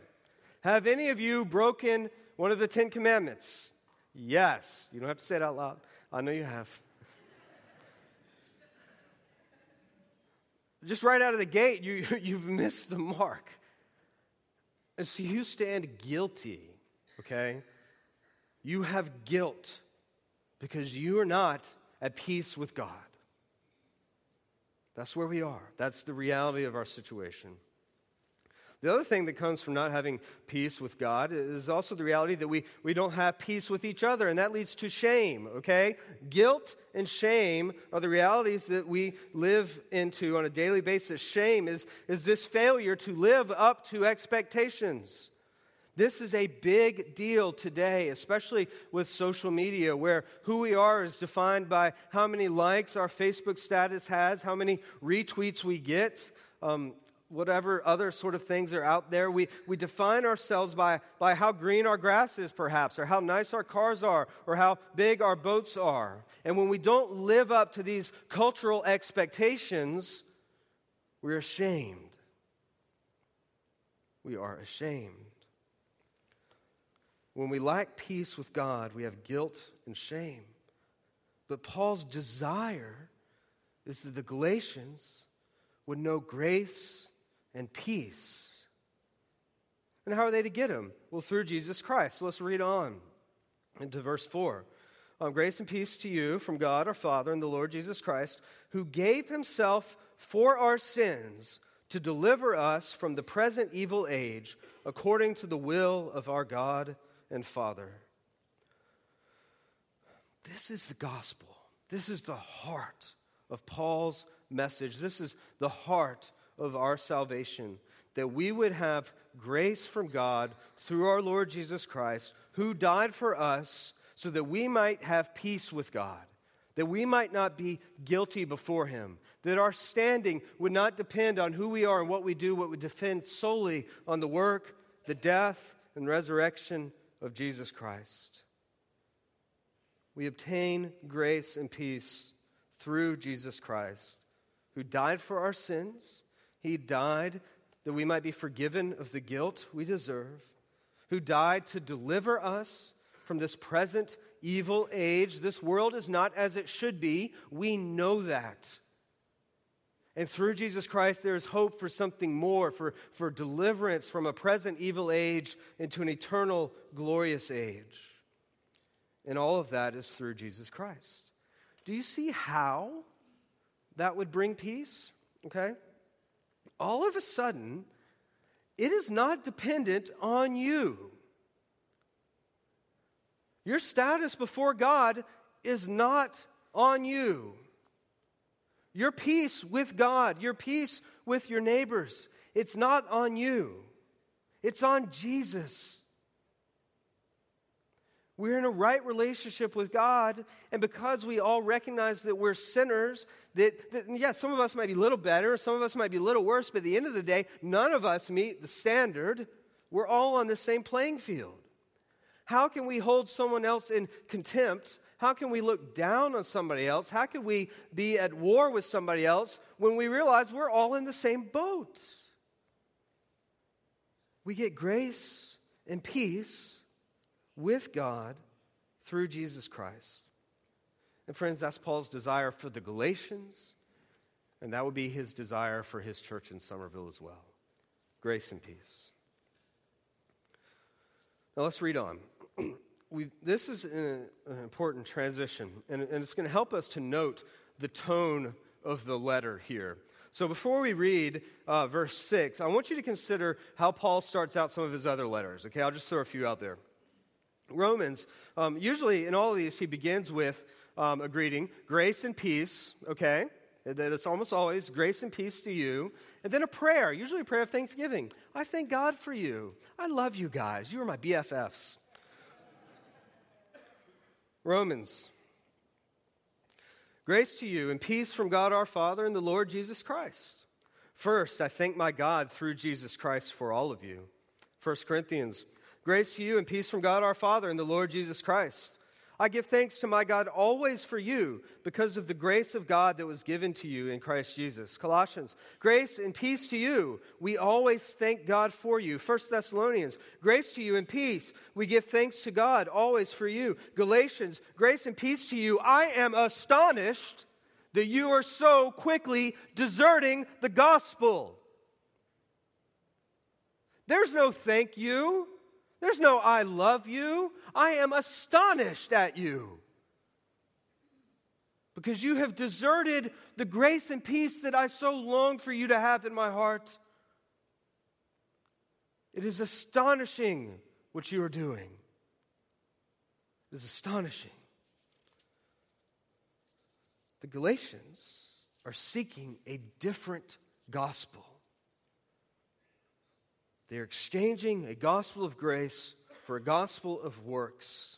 Have 0.61 0.87
any 0.87 1.09
of 1.09 1.19
you 1.19 1.45
broken 1.45 2.09
one 2.37 2.53
of 2.53 2.61
the 2.61 2.69
Ten 2.69 2.89
Commandments? 2.89 3.73
Yes. 4.15 4.89
You 4.93 5.01
don't 5.01 5.09
have 5.09 5.19
to 5.19 5.25
say 5.25 5.35
it 5.35 5.43
out 5.43 5.57
loud. 5.57 5.81
I 6.13 6.21
know 6.21 6.31
you 6.31 6.45
have. 6.45 6.69
Just 10.85 11.03
right 11.03 11.21
out 11.21 11.33
of 11.33 11.39
the 11.39 11.45
gate, 11.47 11.83
you, 11.83 12.07
you've 12.23 12.45
missed 12.45 12.91
the 12.91 12.99
mark. 12.99 13.51
And 14.99 15.07
so 15.07 15.23
you 15.23 15.45
stand 15.45 15.99
guilty, 15.99 16.61
okay? 17.21 17.63
You 18.63 18.83
have 18.83 19.25
guilt 19.25 19.81
because 20.61 20.97
you 20.97 21.19
are 21.19 21.25
not 21.25 21.65
at 22.01 22.17
peace 22.17 22.57
with 22.57 22.75
God. 22.75 22.91
That's 24.95 25.17
where 25.17 25.27
we 25.27 25.43
are. 25.43 25.63
That's 25.79 26.03
the 26.03 26.13
reality 26.13 26.65
of 26.65 26.75
our 26.75 26.85
situation. 26.85 27.51
The 28.83 28.93
other 28.93 29.05
thing 29.05 29.27
that 29.27 29.35
comes 29.35 29.63
from 29.63 29.75
not 29.75 29.93
having 29.93 30.19
peace 30.49 30.81
with 30.81 30.99
God 30.99 31.31
is 31.33 31.69
also 31.69 31.95
the 31.95 32.03
reality 32.03 32.35
that 32.35 32.49
we, 32.49 32.65
we 32.83 32.95
don't 32.95 33.13
have 33.13 33.39
peace 33.39 33.71
with 33.71 33.85
each 33.85 34.03
other, 34.03 34.27
and 34.29 34.39
that 34.41 34.51
leads 34.51 34.75
to 34.77 34.89
shame, 34.89 35.47
okay? 35.59 35.97
Guilt 36.29 36.75
and 36.93 37.09
shame 37.09 37.75
are 37.93 38.01
the 38.01 38.09
realities 38.09 38.67
that 38.67 38.89
we 38.89 39.15
live 39.35 39.81
into 39.93 40.37
on 40.37 40.47
a 40.47 40.51
daily 40.51 40.81
basis. 40.81 41.21
Shame 41.21 41.69
is, 41.69 41.87
is 42.09 42.25
this 42.25 42.45
failure 42.45 42.97
to 42.97 43.15
live 43.15 43.53
up 43.53 43.87
to 43.91 44.05
expectations. 44.05 45.31
This 45.95 46.21
is 46.21 46.35
a 46.35 46.49
big 46.49 47.15
deal 47.15 47.53
today, 47.53 48.09
especially 48.09 48.67
with 48.91 49.09
social 49.09 49.53
media, 49.53 49.97
where 49.97 50.25
who 50.43 50.59
we 50.59 50.75
are 50.75 51.05
is 51.05 51.19
defined 51.19 51.69
by 51.69 51.93
how 52.11 52.27
many 52.27 52.49
likes 52.49 52.97
our 52.97 53.09
Facebook 53.09 53.59
status 53.59 54.09
has, 54.09 54.43
how 54.43 54.57
many 54.57 54.81
retweets 55.01 55.63
we 55.63 55.79
get. 55.79 56.19
Um, 56.63 56.95
whatever 57.33 57.83
other 57.87 58.11
sort 58.11 58.35
of 58.35 58.43
things 58.45 58.73
are 58.73 58.85
out 58.85 59.11
there. 59.11 59.31
We, 59.31 59.49
we 59.67 59.77
define 59.77 60.27
ourselves 60.27 60.75
by, 60.75 61.01
by 61.19 61.35
how 61.35 61.51
green 61.51 61.87
our 61.87 61.97
grass 61.97 62.39
is, 62.39 62.53
perhaps, 62.53 62.99
or 62.99 63.07
how 63.07 63.21
nice 63.21 63.55
our 63.55 63.65
cars 63.65 64.03
are, 64.03 64.29
or 64.47 64.55
how 64.55 64.79
big 64.95 65.23
our 65.23 65.35
boats 65.35 65.77
are. 65.77 66.25
And 66.45 66.57
when 66.57 66.69
we 66.69 66.79
don't 66.79 67.13
live 67.13 67.51
up 67.51 67.73
to 67.75 67.83
these 67.83 68.13
cultural 68.29 68.85
expectations, 68.85 70.25
we're 71.23 71.39
ashamed. 71.39 71.99
We 74.25 74.37
are 74.37 74.57
ashamed. 74.57 75.15
When 77.35 77.49
we 77.49 77.59
lack 77.59 77.97
peace 77.97 78.37
with 78.37 78.53
God, 78.53 78.93
we 78.95 79.05
have 79.05 79.25
guilt 79.25 79.57
and 79.87 79.97
shame. 79.97 80.45
But 81.49 81.63
Paul's 81.63 82.05
desire 82.05 83.09
is 83.87 84.01
that 84.01 84.15
the 84.15 84.23
Galatians 84.23 85.23
would 85.87 85.99
know 85.99 86.21
grace 86.21 87.09
and 87.55 87.73
peace. 87.73 88.49
And 90.07 90.15
how 90.15 90.23
are 90.23 90.31
they 90.31 90.43
to 90.43 90.51
get 90.51 90.69
them? 90.69 90.93
Well, 91.11 91.21
through 91.21 91.45
Jesus 91.45 91.81
Christ. 91.81 92.19
So 92.19 92.25
let's 92.25 92.41
read 92.41 92.61
on 92.61 92.97
into 93.81 94.01
verse 94.01 94.27
4. 94.27 94.65
Um, 95.21 95.33
grace 95.33 95.61
and 95.61 95.69
peace 95.69 95.97
to 95.99 96.09
you 96.09 96.41
from 96.41 96.59
God 96.59 96.89
our 96.89 96.95
Father 96.95 97.33
and 97.33 97.41
the 97.41 97.47
Lord 97.47 97.71
Jesus 97.71 98.01
Christ, 98.01 98.41
who 98.71 98.85
gave 98.85 99.29
himself 99.29 99.97
for 100.17 100.59
our 100.59 100.79
sins 100.79 101.61
to 101.91 102.01
deliver 102.01 102.57
us 102.57 102.93
from 102.93 103.15
the 103.15 103.23
present 103.23 103.71
evil 103.73 104.09
age, 104.11 104.57
according 104.85 105.35
to 105.37 105.47
the 105.47 105.59
will 105.59 106.11
of 106.13 106.29
our 106.29 106.45
God 106.45 106.97
and 107.31 107.47
Father. 107.47 107.93
This 110.45 110.71
is 110.71 110.87
the 110.87 110.95
gospel. 110.95 111.49
This 111.89 112.09
is 112.09 112.23
the 112.23 112.35
heart 112.35 113.13
of 113.51 113.65
Paul's 113.67 114.25
message. 114.51 114.97
This 114.97 115.21
is 115.21 115.37
the 115.61 115.69
heart 115.69 116.33
of 116.59 116.77
our 116.77 116.97
salvation, 116.97 117.79
that 118.15 118.33
we 118.33 118.53
would 118.53 118.73
have 118.73 119.13
grace 119.39 119.87
from 119.87 120.09
God 120.09 120.55
through 120.77 121.07
our 121.07 121.23
Lord 121.23 121.51
Jesus 121.51 121.87
Christ, 121.87 122.33
who 122.53 122.75
died 122.75 123.15
for 123.15 123.39
us 123.39 123.95
so 124.15 124.31
that 124.31 124.45
we 124.45 124.69
might 124.69 125.03
have 125.03 125.35
peace 125.35 125.73
with 125.73 125.93
God, 125.93 126.21
that 126.75 126.87
we 126.87 127.05
might 127.05 127.33
not 127.33 127.57
be 127.57 127.81
guilty 128.05 128.45
before 128.45 128.87
Him, 128.87 129.19
that 129.43 129.59
our 129.59 129.73
standing 129.73 130.43
would 130.59 130.73
not 130.73 130.97
depend 130.97 131.39
on 131.39 131.53
who 131.53 131.69
we 131.69 131.85
are 131.85 132.01
and 132.01 132.09
what 132.09 132.23
we 132.23 132.35
do, 132.35 132.57
but 132.57 132.71
would 132.71 132.81
depend 132.81 133.25
solely 133.25 133.87
on 134.07 134.21
the 134.21 134.29
work, 134.29 134.77
the 135.07 135.15
death, 135.15 135.75
and 135.97 136.07
resurrection 136.07 136.93
of 137.21 137.35
Jesus 137.35 137.71
Christ. 137.71 138.43
We 140.15 140.27
obtain 140.27 140.93
grace 141.09 141.57
and 141.57 141.71
peace 141.71 142.33
through 142.79 143.17
Jesus 143.17 143.61
Christ, 143.61 144.19
who 144.75 144.83
died 144.83 145.21
for 145.21 145.41
our 145.41 145.53
sins 145.53 146.23
he 146.63 146.77
died 146.77 147.41
that 147.85 147.93
we 147.93 148.05
might 148.05 148.23
be 148.23 148.31
forgiven 148.31 148.95
of 148.99 149.13
the 149.13 149.21
guilt 149.21 149.67
we 149.73 149.85
deserve, 149.85 150.41
who 151.11 151.21
died 151.21 151.67
to 151.67 151.81
deliver 151.81 152.43
us 152.43 152.95
from 153.25 153.39
this 153.39 153.57
present 153.57 154.17
evil 154.41 154.89
age. 154.93 155.41
This 155.41 155.63
world 155.63 155.95
is 155.95 156.09
not 156.09 156.33
as 156.37 156.57
it 156.57 156.69
should 156.69 157.01
be. 157.01 157.33
We 157.51 157.77
know 157.77 158.23
that. 158.23 158.69
And 160.15 160.29
through 160.29 160.55
Jesus 160.55 160.87
Christ, 160.87 161.23
there 161.23 161.37
is 161.37 161.45
hope 161.45 161.81
for 161.81 161.89
something 161.89 162.35
more, 162.35 162.71
for, 162.71 162.95
for 163.13 163.31
deliverance 163.31 164.09
from 164.09 164.27
a 164.27 164.33
present 164.33 164.79
evil 164.79 165.11
age 165.11 165.57
into 165.79 166.03
an 166.03 166.09
eternal, 166.09 166.73
glorious 166.95 167.51
age. 167.51 168.13
And 169.27 169.39
all 169.39 169.57
of 169.57 169.71
that 169.71 169.95
is 169.95 170.11
through 170.11 170.35
Jesus 170.35 170.69
Christ. 170.69 171.31
Do 171.85 171.95
you 171.95 172.03
see 172.03 172.31
how 172.31 172.91
that 173.97 174.17
would 174.17 174.31
bring 174.31 174.55
peace? 174.55 175.11
Okay? 175.47 175.73
All 176.83 177.07
of 177.07 177.15
a 177.15 177.21
sudden, 177.21 177.85
it 178.77 178.91
is 178.91 179.11
not 179.11 179.45
dependent 179.45 180.11
on 180.21 180.57
you. 180.57 180.99
Your 183.65 183.79
status 183.79 184.35
before 184.35 184.75
God 184.75 185.23
is 185.63 185.89
not 185.89 186.45
on 186.75 187.05
you. 187.05 187.55
Your 188.95 189.13
peace 189.13 189.63
with 189.65 189.97
God, 189.97 190.43
your 190.43 190.55
peace 190.55 191.01
with 191.25 191.49
your 191.49 191.61
neighbors, 191.61 192.29
it's 192.55 192.77
not 192.77 193.09
on 193.11 193.37
you. 193.37 193.85
It's 194.63 194.83
on 194.83 195.11
Jesus. 195.11 195.99
We're 198.43 198.59
in 198.59 198.65
a 198.65 198.71
right 198.71 199.07
relationship 199.07 199.77
with 199.77 199.93
God, 199.93 200.45
and 200.73 200.81
because 200.81 201.25
we 201.25 201.39
all 201.39 201.63
recognize 201.63 202.25
that 202.25 202.35
we're 202.35 202.55
sinners, 202.55 203.25
that, 203.55 203.93
that, 203.93 204.11
yeah, 204.11 204.33
some 204.33 204.53
of 204.53 204.59
us 204.59 204.75
might 204.75 204.89
be 204.89 204.95
a 204.95 204.97
little 204.97 205.17
better, 205.17 205.57
some 205.57 205.77
of 205.77 205.83
us 205.83 205.95
might 205.95 206.11
be 206.11 206.17
a 206.17 206.23
little 206.23 206.45
worse, 206.45 206.69
but 206.69 206.79
at 206.79 206.83
the 206.83 206.97
end 206.97 207.07
of 207.07 207.15
the 207.15 207.23
day, 207.23 207.47
none 207.63 207.93
of 207.93 208.05
us 208.05 208.31
meet 208.31 208.61
the 208.61 208.67
standard. 208.67 209.47
We're 209.93 210.09
all 210.09 210.35
on 210.35 210.49
the 210.49 210.57
same 210.57 210.83
playing 210.83 211.19
field. 211.19 211.55
How 212.45 212.67
can 212.67 212.87
we 212.87 212.99
hold 212.99 213.29
someone 213.29 213.65
else 213.65 213.93
in 213.93 214.09
contempt? 214.27 214.99
How 215.19 215.35
can 215.35 215.51
we 215.51 215.61
look 215.61 215.95
down 215.95 216.35
on 216.35 216.43
somebody 216.43 216.89
else? 216.89 217.09
How 217.09 217.27
can 217.27 217.45
we 217.45 217.71
be 217.95 218.19
at 218.19 218.35
war 218.35 218.73
with 218.73 218.85
somebody 218.85 219.25
else 219.25 219.61
when 219.79 219.95
we 219.95 220.09
realize 220.09 220.53
we're 220.53 220.69
all 220.69 220.97
in 220.97 221.05
the 221.05 221.13
same 221.13 221.45
boat? 221.45 221.97
We 224.45 224.57
get 224.57 224.75
grace 224.75 225.47
and 225.87 226.03
peace 226.03 226.82
with 227.57 227.93
God 227.93 228.37
through 229.05 229.29
Jesus 229.29 229.69
Christ. 229.69 230.23
And 231.27 231.37
friends, 231.37 231.61
that's 231.61 231.79
Paul's 231.79 232.09
desire 232.09 232.51
for 232.51 232.69
the 232.69 232.81
Galatians, 232.81 233.75
and 234.61 234.73
that 234.73 234.85
would 234.85 234.95
be 234.95 235.09
his 235.09 235.33
desire 235.33 235.83
for 235.83 236.01
his 236.01 236.21
church 236.21 236.51
in 236.51 236.61
Somerville 236.61 237.09
as 237.09 237.21
well. 237.21 237.45
Grace 238.21 238.53
and 238.53 238.63
peace. 238.63 239.11
Now 241.57 241.65
let's 241.65 241.83
read 241.83 241.97
on. 241.97 242.19
we, 243.11 243.29
this 243.43 243.69
is 243.69 243.85
an, 243.85 244.27
an 244.49 244.59
important 244.63 245.07
transition, 245.07 245.71
and, 245.89 246.03
and 246.03 246.23
it's 246.23 246.35
going 246.35 246.47
to 246.47 246.53
help 246.53 246.73
us 246.73 246.89
to 246.89 247.01
note 247.01 247.45
the 247.79 247.89
tone 247.89 248.55
of 248.85 249.05
the 249.05 249.19
letter 249.19 249.59
here. 249.67 249.99
So 250.31 250.49
before 250.49 250.81
we 250.81 250.95
read 250.95 251.43
uh, 251.69 251.87
verse 251.89 252.17
6, 252.17 252.61
I 252.61 252.67
want 252.67 252.89
you 252.89 252.97
to 252.97 253.03
consider 253.03 253.59
how 253.77 253.93
Paul 253.93 254.23
starts 254.23 254.57
out 254.57 254.73
some 254.73 254.83
of 254.85 254.93
his 254.93 255.07
other 255.07 255.27
letters. 255.27 255.67
Okay, 255.67 255.83
I'll 255.83 255.91
just 255.91 256.09
throw 256.09 256.21
a 256.21 256.25
few 256.25 256.47
out 256.47 256.59
there. 256.59 256.79
Romans, 257.75 258.27
um, 258.57 258.77
usually 258.79 259.27
in 259.27 259.35
all 259.35 259.53
of 259.53 259.57
these, 259.57 259.79
he 259.79 259.87
begins 259.87 260.31
with 260.31 260.67
um, 260.97 261.21
a 261.21 261.29
greeting 261.29 261.71
grace 261.87 262.25
and 262.25 262.37
peace, 262.37 262.95
okay? 263.09 263.47
That 263.85 264.13
it's 264.13 264.27
almost 264.27 264.53
always 264.53 264.91
grace 264.91 265.23
and 265.23 265.33
peace 265.33 265.61
to 265.63 265.73
you. 265.73 266.13
And 266.45 266.53
then 266.53 266.63
a 266.63 266.69
prayer, 266.69 267.13
usually 267.13 267.41
a 267.41 267.45
prayer 267.45 267.63
of 267.63 267.71
thanksgiving. 267.71 268.31
I 268.55 268.65
thank 268.65 268.91
God 268.91 269.19
for 269.19 269.33
you. 269.33 269.75
I 269.99 270.07
love 270.07 270.37
you 270.37 270.49
guys. 270.49 270.93
You 270.93 271.01
are 271.01 271.05
my 271.05 271.17
BFFs. 271.17 271.97
Romans. 274.65 275.27
Grace 277.25 277.55
to 277.57 277.67
you 277.67 277.91
and 277.91 278.01
peace 278.01 278.33
from 278.33 278.49
God 278.49 278.73
our 278.73 278.87
Father 278.87 279.25
and 279.25 279.35
the 279.35 279.41
Lord 279.41 279.71
Jesus 279.71 280.03
Christ. 280.03 280.67
First, 281.15 281.61
I 281.61 281.69
thank 281.69 281.97
my 281.97 282.11
God 282.11 282.51
through 282.51 282.75
Jesus 282.75 283.17
Christ 283.17 283.53
for 283.53 283.73
all 283.73 283.93
of 283.93 284.03
you. 284.03 284.23
1 284.83 284.97
Corinthians. 285.07 285.65
Grace 286.05 286.35
to 286.37 286.43
you 286.43 286.59
and 286.59 286.67
peace 286.67 286.91
from 286.91 287.01
God 287.01 287.23
our 287.23 287.35
Father 287.35 287.71
and 287.71 287.79
the 287.79 287.85
Lord 287.85 288.11
Jesus 288.11 288.43
Christ. 288.43 288.99
I 289.39 289.49
give 289.49 289.67
thanks 289.67 289.99
to 289.99 290.07
my 290.07 290.25
God 290.25 290.47
always 290.47 291.03
for 291.03 291.19
you 291.19 291.63
because 291.83 292.17
of 292.17 292.29
the 292.29 292.35
grace 292.35 292.75
of 292.75 292.87
God 292.87 293.17
that 293.17 293.27
was 293.27 293.43
given 293.43 293.73
to 293.75 293.89
you 293.89 294.09
in 294.09 294.21
Christ 294.21 294.55
Jesus. 294.55 294.97
Colossians, 294.97 295.57
grace 295.81 296.19
and 296.19 296.35
peace 296.35 296.69
to 296.69 296.77
you. 296.77 297.21
We 297.41 297.57
always 297.57 298.05
thank 298.19 298.47
God 298.47 298.73
for 298.73 299.01
you. 299.01 299.19
1 299.19 299.39
Thessalonians, 299.51 300.19
grace 300.41 300.75
to 300.75 300.83
you 300.83 300.97
and 300.97 301.09
peace. 301.09 301.53
We 301.75 301.87
give 301.87 302.05
thanks 302.05 302.43
to 302.43 302.51
God 302.51 302.87
always 302.89 303.33
for 303.33 303.49
you. 303.49 303.77
Galatians, 303.97 304.61
grace 304.77 305.07
and 305.07 305.17
peace 305.17 305.49
to 305.51 305.57
you. 305.57 305.79
I 305.81 306.07
am 306.15 306.35
astonished 306.35 307.47
that 307.95 308.07
you 308.07 308.31
are 308.31 308.45
so 308.45 308.91
quickly 308.93 309.57
deserting 309.75 310.47
the 310.61 310.69
gospel. 310.69 311.59
There's 314.07 314.35
no 314.35 314.53
thank 314.53 314.97
you. 314.97 315.49
There's 316.03 316.19
no 316.19 316.39
I 316.41 316.63
love 316.63 317.07
you. 317.07 317.53
I 317.77 317.93
am 317.93 318.13
astonished 318.13 319.13
at 319.13 319.39
you 319.39 319.79
because 321.95 322.25
you 322.25 322.35
have 322.37 322.57
deserted 322.57 323.31
the 323.57 323.65
grace 323.65 324.11
and 324.11 324.23
peace 324.23 324.63
that 324.63 324.75
I 324.75 324.89
so 324.89 325.15
long 325.15 325.59
for 325.59 325.73
you 325.73 325.87
to 325.87 325.99
have 325.99 326.25
in 326.25 326.35
my 326.35 326.51
heart. 326.51 326.99
It 329.33 329.45
is 329.45 329.61
astonishing 329.61 330.81
what 331.13 331.31
you 331.31 331.41
are 331.45 331.49
doing. 331.49 331.91
It 333.71 333.77
is 333.77 333.85
astonishing. 333.85 334.51
The 337.43 337.47
Galatians 337.47 338.27
are 338.85 338.93
seeking 338.93 339.57
a 339.69 339.79
different 340.01 340.59
gospel. 340.91 341.45
They 343.93 343.99
are 343.99 344.05
exchanging 344.05 344.87
a 344.87 344.95
gospel 344.95 345.45
of 345.45 345.59
grace 345.59 346.15
for 346.47 346.57
a 346.57 346.63
gospel 346.63 347.21
of 347.21 347.45
works. 347.45 348.17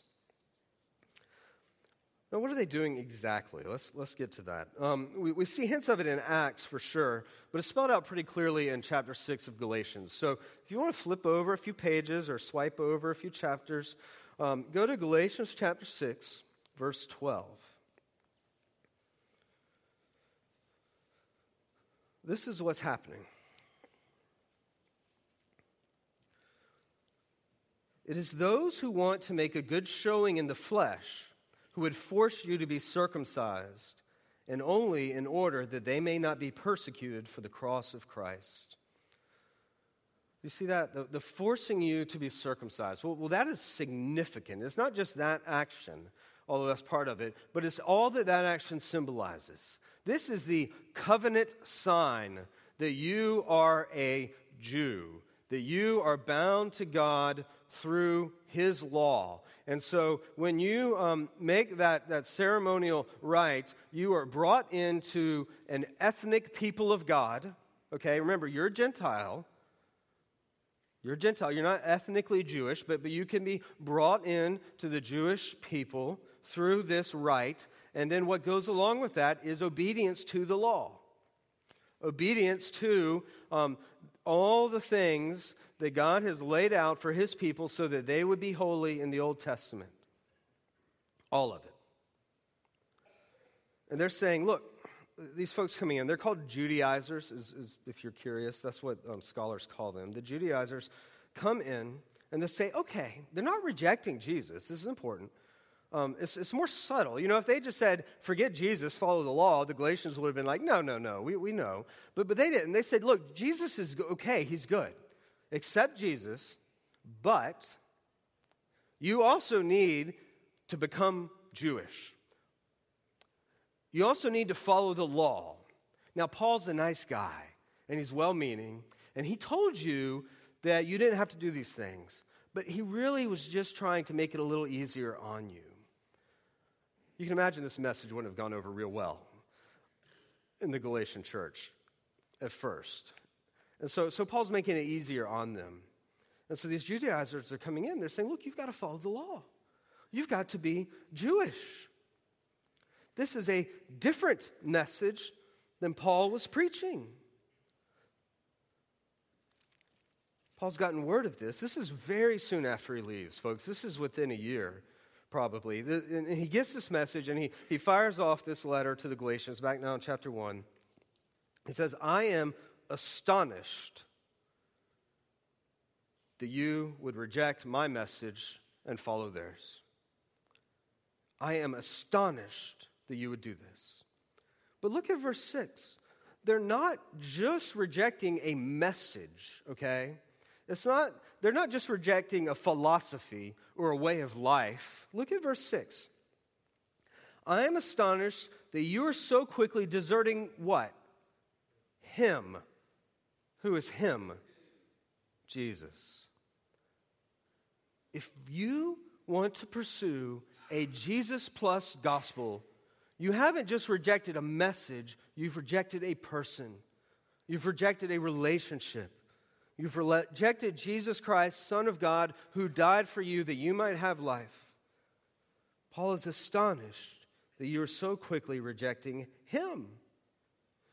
Now, 2.31 2.39
what 2.39 2.49
are 2.49 2.55
they 2.55 2.65
doing 2.65 2.95
exactly? 2.95 3.61
Let's, 3.67 3.91
let's 3.93 4.15
get 4.15 4.31
to 4.33 4.41
that. 4.43 4.69
Um, 4.79 5.09
we, 5.17 5.33
we 5.33 5.43
see 5.43 5.65
hints 5.65 5.89
of 5.89 5.99
it 5.99 6.07
in 6.07 6.21
Acts 6.25 6.63
for 6.63 6.79
sure, 6.79 7.25
but 7.51 7.57
it's 7.57 7.67
spelled 7.67 7.91
out 7.91 8.05
pretty 8.05 8.23
clearly 8.23 8.69
in 8.69 8.81
chapter 8.81 9.13
6 9.13 9.49
of 9.49 9.57
Galatians. 9.57 10.13
So 10.13 10.39
if 10.63 10.71
you 10.71 10.79
want 10.79 10.95
to 10.95 10.97
flip 10.97 11.25
over 11.25 11.51
a 11.51 11.57
few 11.57 11.73
pages 11.73 12.29
or 12.29 12.39
swipe 12.39 12.79
over 12.79 13.11
a 13.11 13.15
few 13.15 13.29
chapters, 13.29 13.97
um, 14.39 14.63
go 14.71 14.85
to 14.85 14.95
Galatians 14.95 15.53
chapter 15.53 15.83
6, 15.83 16.43
verse 16.77 17.05
12. 17.05 17.47
This 22.23 22.47
is 22.47 22.61
what's 22.61 22.79
happening. 22.79 23.25
It 28.05 28.17
is 28.17 28.31
those 28.31 28.77
who 28.77 28.91
want 28.91 29.21
to 29.21 29.33
make 29.33 29.55
a 29.55 29.61
good 29.61 29.87
showing 29.87 30.37
in 30.37 30.47
the 30.47 30.55
flesh 30.55 31.25
who 31.71 31.81
would 31.81 31.95
force 31.95 32.45
you 32.45 32.57
to 32.57 32.65
be 32.65 32.79
circumcised, 32.79 34.01
and 34.47 34.61
only 34.61 35.11
in 35.11 35.27
order 35.27 35.65
that 35.65 35.85
they 35.85 35.99
may 35.99 36.17
not 36.19 36.39
be 36.39 36.51
persecuted 36.51 37.27
for 37.27 37.41
the 37.41 37.49
cross 37.49 37.93
of 37.93 38.07
Christ. 38.07 38.77
You 40.43 40.49
see 40.49 40.67
that? 40.67 40.93
The, 40.93 41.07
the 41.11 41.19
forcing 41.19 41.81
you 41.81 42.05
to 42.05 42.19
be 42.19 42.29
circumcised. 42.29 43.03
Well, 43.03 43.15
well, 43.15 43.29
that 43.29 43.47
is 43.47 43.59
significant. 43.59 44.63
It's 44.63 44.77
not 44.77 44.93
just 44.93 45.17
that 45.17 45.41
action, 45.47 46.09
although 46.47 46.67
that's 46.67 46.83
part 46.83 47.07
of 47.07 47.19
it, 47.19 47.35
but 47.51 47.65
it's 47.65 47.79
all 47.79 48.11
that 48.11 48.27
that 48.27 48.45
action 48.45 48.79
symbolizes. 48.79 49.79
This 50.05 50.29
is 50.29 50.45
the 50.45 50.71
covenant 50.93 51.49
sign 51.63 52.39
that 52.77 52.91
you 52.91 53.43
are 53.47 53.87
a 53.95 54.31
Jew, 54.61 55.21
that 55.49 55.59
you 55.59 56.01
are 56.03 56.17
bound 56.17 56.73
to 56.73 56.85
God 56.85 57.45
through 57.69 58.33
His 58.47 58.83
law. 58.83 59.41
And 59.67 59.81
so 59.81 60.21
when 60.35 60.59
you 60.59 60.97
um, 60.97 61.29
make 61.39 61.77
that, 61.77 62.09
that 62.09 62.25
ceremonial 62.25 63.07
rite, 63.21 63.73
you 63.91 64.13
are 64.13 64.25
brought 64.25 64.71
into 64.71 65.47
an 65.69 65.85
ethnic 65.99 66.53
people 66.53 66.91
of 66.91 67.05
God. 67.05 67.53
Okay, 67.93 68.19
remember, 68.19 68.47
you're 68.47 68.69
Gentile. 68.69 69.45
You're 71.03 71.15
Gentile. 71.15 71.51
You're 71.51 71.63
not 71.63 71.81
ethnically 71.83 72.43
Jewish, 72.43 72.83
but, 72.83 73.01
but 73.01 73.11
you 73.11 73.25
can 73.25 73.43
be 73.43 73.61
brought 73.79 74.25
in 74.25 74.59
to 74.79 74.89
the 74.89 75.01
Jewish 75.01 75.55
people 75.61 76.19
through 76.43 76.83
this 76.83 77.13
rite. 77.13 77.67
And 77.93 78.11
then 78.11 78.25
what 78.25 78.43
goes 78.43 78.67
along 78.67 79.01
with 79.01 79.13
that 79.15 79.39
is 79.43 79.61
obedience 79.61 80.23
to 80.25 80.45
the 80.45 80.57
law. 80.57 80.99
Obedience 82.03 82.69
to 82.71 83.23
um, 83.51 83.77
all 84.25 84.67
the 84.67 84.81
things 84.81 85.53
that 85.79 85.91
God 85.91 86.23
has 86.23 86.41
laid 86.41 86.73
out 86.73 87.01
for 87.01 87.13
his 87.13 87.35
people 87.35 87.69
so 87.69 87.87
that 87.87 88.07
they 88.07 88.23
would 88.23 88.39
be 88.39 88.51
holy 88.51 89.01
in 89.01 89.11
the 89.11 89.19
Old 89.19 89.39
Testament. 89.39 89.91
All 91.31 91.53
of 91.53 91.63
it. 91.63 91.73
And 93.89 93.99
they're 93.99 94.09
saying, 94.09 94.45
look, 94.45 94.63
these 95.35 95.51
folks 95.51 95.75
coming 95.75 95.97
in, 95.97 96.07
they're 96.07 96.17
called 96.17 96.47
Judaizers, 96.47 97.31
is, 97.31 97.53
is, 97.53 97.77
if 97.85 98.03
you're 98.03 98.11
curious. 98.11 98.61
That's 98.61 98.81
what 98.81 98.97
um, 99.09 99.21
scholars 99.21 99.67
call 99.71 99.91
them. 99.91 100.11
The 100.11 100.21
Judaizers 100.21 100.89
come 101.35 101.61
in 101.61 101.99
and 102.31 102.41
they 102.41 102.47
say, 102.47 102.71
okay, 102.73 103.21
they're 103.33 103.43
not 103.43 103.63
rejecting 103.63 104.19
Jesus. 104.19 104.67
This 104.67 104.81
is 104.81 104.87
important. 104.87 105.31
Um, 105.93 106.15
it's, 106.19 106.35
it's, 106.35 106.51
more 106.51 106.67
subtle. 106.67 107.19
You 107.19 107.27
know, 107.27 107.37
if 107.37 107.45
they 107.45 107.59
just 107.59 107.77
said, 107.77 108.03
forget 108.21 108.53
Jesus, 108.53 108.97
follow 108.97 109.23
the 109.23 109.29
law, 109.31 109.63
the 109.63 109.73
Galatians 109.73 110.17
would 110.17 110.27
have 110.27 110.35
been 110.35 110.45
like, 110.45 110.61
no, 110.61 110.81
no, 110.81 110.97
no, 110.97 111.21
we, 111.21 111.37
we 111.37 111.51
know. 111.53 111.85
But, 112.15 112.27
but 112.27 112.35
they 112.35 112.49
didn't. 112.49 112.73
They 112.73 112.81
said, 112.81 113.03
look, 113.03 113.33
Jesus 113.33 113.79
is 113.79 113.95
okay, 114.11 114.43
he's 114.43 114.65
good 114.65 114.93
accept 115.51 115.97
Jesus, 115.97 116.57
but 117.21 117.67
you 118.99 119.23
also 119.23 119.61
need 119.61 120.13
to 120.67 120.77
become 120.77 121.29
Jewish. 121.53 122.13
You 123.91 124.05
also 124.05 124.29
need 124.29 124.49
to 124.49 124.55
follow 124.55 124.93
the 124.93 125.07
law. 125.07 125.55
Now, 126.15 126.27
Paul's 126.27 126.67
a 126.67 126.73
nice 126.73 127.05
guy, 127.05 127.43
and 127.87 127.97
he's 127.97 128.11
well 128.11 128.33
meaning, 128.33 128.83
and 129.15 129.25
he 129.25 129.35
told 129.35 129.77
you 129.77 130.25
that 130.63 130.85
you 130.85 130.97
didn't 130.97 131.17
have 131.17 131.29
to 131.29 131.37
do 131.37 131.51
these 131.51 131.71
things, 131.71 132.23
but 132.53 132.65
he 132.65 132.81
really 132.81 133.27
was 133.27 133.47
just 133.47 133.75
trying 133.75 134.05
to 134.05 134.13
make 134.13 134.33
it 134.33 134.39
a 134.39 134.43
little 134.43 134.67
easier 134.67 135.17
on 135.17 135.49
you. 135.49 135.61
You 137.17 137.25
can 137.25 137.33
imagine 137.33 137.63
this 137.63 137.79
message 137.79 138.11
wouldn't 138.11 138.31
have 138.31 138.37
gone 138.37 138.53
over 138.53 138.69
real 138.69 138.89
well 138.89 139.19
in 140.61 140.71
the 140.71 140.79
Galatian 140.79 141.23
church 141.23 141.71
at 142.41 142.51
first. 142.51 143.13
And 143.79 143.89
so, 143.89 144.09
so 144.09 144.25
Paul's 144.25 144.51
making 144.51 144.77
it 144.77 144.85
easier 144.85 145.27
on 145.27 145.53
them. 145.53 145.79
And 146.49 146.57
so 146.57 146.67
these 146.67 146.83
Judaizers 146.83 147.51
are 147.51 147.57
coming 147.57 147.85
in. 147.85 147.99
They're 147.99 148.09
saying, 148.09 148.29
look, 148.29 148.45
you've 148.45 148.57
got 148.57 148.67
to 148.67 148.73
follow 148.73 148.97
the 148.97 149.09
law. 149.09 149.43
You've 150.11 150.29
got 150.29 150.49
to 150.49 150.57
be 150.57 150.87
Jewish. 151.13 151.57
This 153.15 153.35
is 153.35 153.49
a 153.49 153.67
different 153.99 154.49
message 154.63 155.31
than 155.79 155.93
Paul 155.93 156.31
was 156.31 156.47
preaching. 156.47 157.07
Paul's 160.57 160.77
gotten 160.77 161.03
word 161.03 161.25
of 161.25 161.37
this. 161.37 161.59
This 161.59 161.77
is 161.77 161.89
very 161.89 162.37
soon 162.37 162.65
after 162.65 162.95
he 162.95 163.01
leaves, 163.01 163.37
folks. 163.37 163.63
This 163.63 163.83
is 163.83 163.99
within 163.99 164.31
a 164.31 164.35
year, 164.35 164.83
probably. 165.35 165.81
And 165.81 166.31
he 166.31 166.45
gets 166.45 166.71
this 166.71 166.89
message 166.89 167.27
and 167.27 167.37
he, 167.37 167.51
he 167.67 167.77
fires 167.77 168.19
off 168.19 168.45
this 168.45 168.63
letter 168.63 168.95
to 168.95 169.09
the 169.09 169.17
Galatians, 169.17 169.59
back 169.59 169.81
now 169.81 169.93
in 169.93 169.99
chapter 169.99 170.31
1. 170.31 170.63
He 171.67 171.73
says, 171.73 171.93
I 171.99 172.23
am 172.27 172.53
astonished 172.89 174.05
that 176.39 176.47
you 176.47 176.95
would 177.01 177.17
reject 177.17 177.65
my 177.65 177.89
message 177.89 178.61
and 178.85 178.97
follow 178.97 179.29
theirs. 179.29 179.81
I 181.41 181.55
am 181.55 181.73
astonished 181.73 182.87
that 183.09 183.17
you 183.17 183.29
would 183.29 183.41
do 183.41 183.55
this. 183.55 184.03
But 184.81 184.91
look 184.91 185.09
at 185.09 185.19
verse 185.19 185.43
6. 185.43 185.97
They're 186.45 186.59
not 186.59 186.99
just 187.19 187.75
rejecting 187.75 188.39
a 188.41 188.55
message, 188.55 189.63
okay? 189.69 190.13
It's 190.67 190.85
not, 190.85 191.11
they're 191.41 191.51
not 191.51 191.69
just 191.69 191.89
rejecting 191.89 192.49
a 192.49 192.55
philosophy 192.55 193.55
or 193.75 193.91
a 193.91 193.97
way 193.97 194.21
of 194.21 194.35
life. 194.35 195.07
Look 195.13 195.31
at 195.31 195.43
verse 195.43 195.61
6. 195.61 196.09
I 197.45 197.65
am 197.65 197.75
astonished 197.75 198.49
that 198.71 198.81
you 198.81 199.05
are 199.05 199.13
so 199.13 199.45
quickly 199.45 199.85
deserting 199.85 200.49
what? 200.57 200.91
Him 202.01 202.57
who 203.65 203.75
is 203.75 203.89
Him? 203.89 204.31
Jesus. 205.47 206.27
If 208.13 208.29
you 208.47 208.99
want 209.25 209.55
to 209.55 209.65
pursue 209.65 210.43
a 210.69 210.85
Jesus 210.85 211.49
plus 211.49 211.97
gospel, 212.03 212.63
you 213.17 213.31
haven't 213.31 213.67
just 213.67 213.89
rejected 213.89 214.37
a 214.37 214.41
message, 214.41 215.17
you've 215.35 215.57
rejected 215.57 216.03
a 216.03 216.13
person. 216.13 216.75
You've 217.47 217.65
rejected 217.65 218.11
a 218.11 218.19
relationship. 218.19 219.11
You've 219.77 219.97
rejected 219.97 220.77
Jesus 220.77 221.19
Christ, 221.19 221.67
Son 221.67 221.87
of 221.87 221.99
God, 221.99 222.33
who 222.51 222.69
died 222.69 223.09
for 223.09 223.21
you 223.21 223.43
that 223.43 223.55
you 223.55 223.73
might 223.73 223.97
have 223.97 224.19
life. 224.19 224.67
Paul 225.91 226.13
is 226.13 226.27
astonished 226.27 227.25
that 227.57 227.67
you 227.67 227.81
are 227.81 227.87
so 227.87 228.15
quickly 228.15 228.59
rejecting 228.59 229.27
him. 229.45 229.87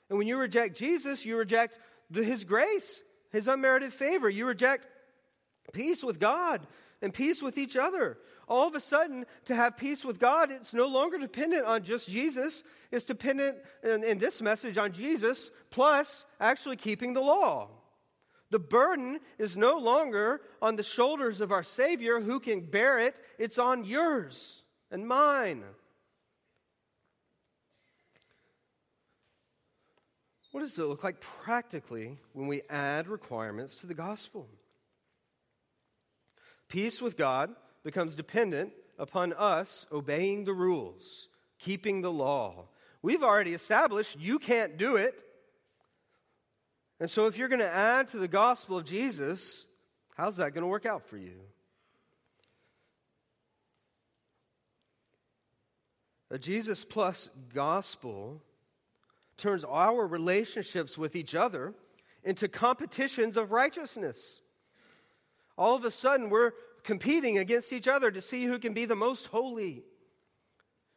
And 0.08 0.18
when 0.18 0.28
you 0.28 0.36
reject 0.36 0.76
Jesus, 0.76 1.24
you 1.24 1.36
reject 1.36 1.78
the, 2.10 2.22
His 2.22 2.44
grace, 2.44 3.02
His 3.30 3.48
unmerited 3.48 3.92
favor. 3.92 4.28
You 4.28 4.46
reject 4.46 4.86
peace 5.72 6.04
with 6.04 6.20
God 6.20 6.66
and 7.00 7.14
peace 7.14 7.42
with 7.42 7.56
each 7.56 7.76
other. 7.76 8.18
All 8.46 8.68
of 8.68 8.74
a 8.74 8.80
sudden, 8.80 9.24
to 9.46 9.54
have 9.54 9.76
peace 9.76 10.04
with 10.04 10.18
God, 10.18 10.50
it's 10.50 10.74
no 10.74 10.86
longer 10.86 11.18
dependent 11.18 11.64
on 11.64 11.82
just 11.82 12.10
Jesus. 12.10 12.62
It's 12.90 13.04
dependent 13.04 13.58
in, 13.82 14.04
in 14.04 14.18
this 14.18 14.42
message 14.42 14.76
on 14.76 14.92
Jesus, 14.92 15.50
plus 15.70 16.26
actually 16.38 16.76
keeping 16.76 17.14
the 17.14 17.20
law. 17.20 17.70
The 18.52 18.58
burden 18.58 19.18
is 19.38 19.56
no 19.56 19.78
longer 19.78 20.42
on 20.60 20.76
the 20.76 20.82
shoulders 20.82 21.40
of 21.40 21.52
our 21.52 21.62
Savior 21.62 22.20
who 22.20 22.38
can 22.38 22.60
bear 22.60 22.98
it, 22.98 23.18
it's 23.38 23.58
on 23.58 23.86
yours 23.86 24.60
and 24.90 25.08
mine. 25.08 25.64
What 30.50 30.60
does 30.60 30.78
it 30.78 30.84
look 30.84 31.02
like 31.02 31.18
practically 31.18 32.18
when 32.34 32.46
we 32.46 32.60
add 32.68 33.08
requirements 33.08 33.74
to 33.76 33.86
the 33.86 33.94
gospel? 33.94 34.46
Peace 36.68 37.00
with 37.00 37.16
God 37.16 37.54
becomes 37.82 38.14
dependent 38.14 38.74
upon 38.98 39.32
us 39.32 39.86
obeying 39.90 40.44
the 40.44 40.52
rules, 40.52 41.28
keeping 41.58 42.02
the 42.02 42.12
law. 42.12 42.68
We've 43.00 43.22
already 43.22 43.54
established 43.54 44.18
you 44.20 44.38
can't 44.38 44.76
do 44.76 44.96
it. 44.96 45.24
And 47.02 47.10
so, 47.10 47.26
if 47.26 47.36
you're 47.36 47.48
going 47.48 47.58
to 47.58 47.74
add 47.74 48.06
to 48.12 48.16
the 48.16 48.28
gospel 48.28 48.78
of 48.78 48.84
Jesus 48.84 49.66
How's 50.14 50.36
that 50.36 50.54
going 50.54 50.62
to 50.62 50.68
work 50.68 50.86
out 50.86 51.04
for 51.08 51.16
you? 51.16 51.40
A 56.30 56.38
Jesus 56.38 56.84
plus 56.84 57.28
gospel 57.52 58.40
turns 59.36 59.64
our 59.64 60.06
relationships 60.06 60.96
with 60.96 61.16
each 61.16 61.34
other 61.34 61.74
into 62.22 62.46
competitions 62.46 63.36
of 63.36 63.50
righteousness. 63.50 64.40
All 65.58 65.74
of 65.74 65.84
a 65.84 65.90
sudden, 65.90 66.30
we're 66.30 66.52
competing 66.84 67.38
against 67.38 67.72
each 67.72 67.88
other 67.88 68.10
to 68.10 68.20
see 68.20 68.44
who 68.44 68.58
can 68.58 68.74
be 68.74 68.84
the 68.84 68.94
most 68.94 69.26
holy. 69.26 69.82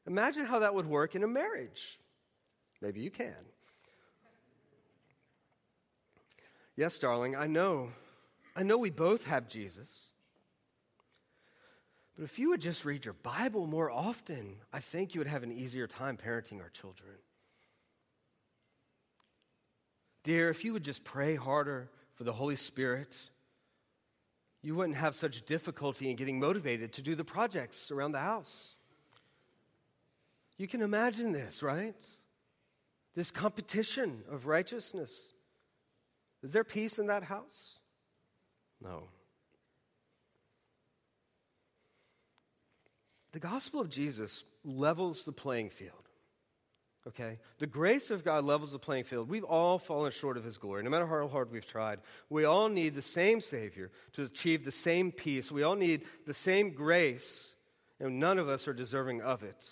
Imagine 0.05 0.45
how 0.45 0.59
that 0.59 0.75
would 0.75 0.85
work 0.85 1.15
in 1.15 1.23
a 1.23 1.27
marriage. 1.27 1.99
Maybe 2.81 3.01
you 3.01 3.09
can. 3.09 3.33
Yes, 6.75 6.97
darling, 6.97 7.35
I 7.35 7.47
know. 7.47 7.91
I 8.55 8.63
know 8.63 8.77
we 8.77 8.89
both 8.89 9.25
have 9.25 9.47
Jesus. 9.47 10.09
But 12.15 12.23
if 12.23 12.39
you 12.39 12.49
would 12.49 12.61
just 12.61 12.85
read 12.85 13.05
your 13.05 13.13
Bible 13.13 13.65
more 13.65 13.91
often, 13.91 14.55
I 14.71 14.79
think 14.79 15.13
you 15.13 15.19
would 15.19 15.27
have 15.27 15.43
an 15.43 15.51
easier 15.51 15.87
time 15.87 16.17
parenting 16.17 16.61
our 16.61 16.69
children. 16.69 17.15
Dear, 20.23 20.49
if 20.49 20.63
you 20.63 20.73
would 20.73 20.83
just 20.83 21.03
pray 21.03 21.35
harder 21.35 21.89
for 22.15 22.23
the 22.23 22.33
Holy 22.33 22.55
Spirit, 22.55 23.21
you 24.61 24.73
wouldn't 24.73 24.97
have 24.97 25.15
such 25.15 25.45
difficulty 25.45 26.09
in 26.09 26.15
getting 26.15 26.39
motivated 26.39 26.93
to 26.93 27.01
do 27.01 27.15
the 27.15 27.23
projects 27.23 27.91
around 27.91 28.13
the 28.13 28.19
house. 28.19 28.75
You 30.57 30.67
can 30.67 30.81
imagine 30.81 31.33
this, 31.33 31.61
right? 31.61 31.95
This 33.13 33.29
competition 33.29 34.23
of 34.29 34.47
righteousness. 34.47 35.33
Is 36.45 36.53
there 36.53 36.63
peace 36.63 36.99
in 36.99 37.07
that 37.07 37.23
house? 37.23 37.79
No. 38.79 39.09
The 43.31 43.39
gospel 43.39 43.81
of 43.81 43.89
Jesus 43.89 44.43
levels 44.63 45.23
the 45.23 45.31
playing 45.31 45.71
field. 45.71 46.07
Okay? 47.07 47.39
The 47.57 47.65
grace 47.65 48.11
of 48.11 48.23
God 48.23 48.45
levels 48.45 48.73
the 48.73 48.77
playing 48.77 49.05
field. 49.05 49.27
We've 49.27 49.43
all 49.43 49.79
fallen 49.79 50.11
short 50.11 50.37
of 50.37 50.43
his 50.43 50.59
glory, 50.59 50.83
no 50.83 50.91
matter 50.91 51.07
how 51.07 51.27
hard 51.27 51.51
we've 51.51 51.65
tried. 51.65 51.97
We 52.29 52.45
all 52.45 52.69
need 52.69 52.93
the 52.93 53.01
same 53.01 53.41
Savior 53.41 53.89
to 54.13 54.21
achieve 54.21 54.63
the 54.63 54.71
same 54.71 55.11
peace. 55.11 55.51
We 55.51 55.63
all 55.63 55.75
need 55.75 56.03
the 56.27 56.33
same 56.35 56.69
grace, 56.69 57.55
and 57.99 58.19
none 58.19 58.37
of 58.37 58.49
us 58.49 58.67
are 58.67 58.73
deserving 58.73 59.23
of 59.23 59.41
it. 59.41 59.65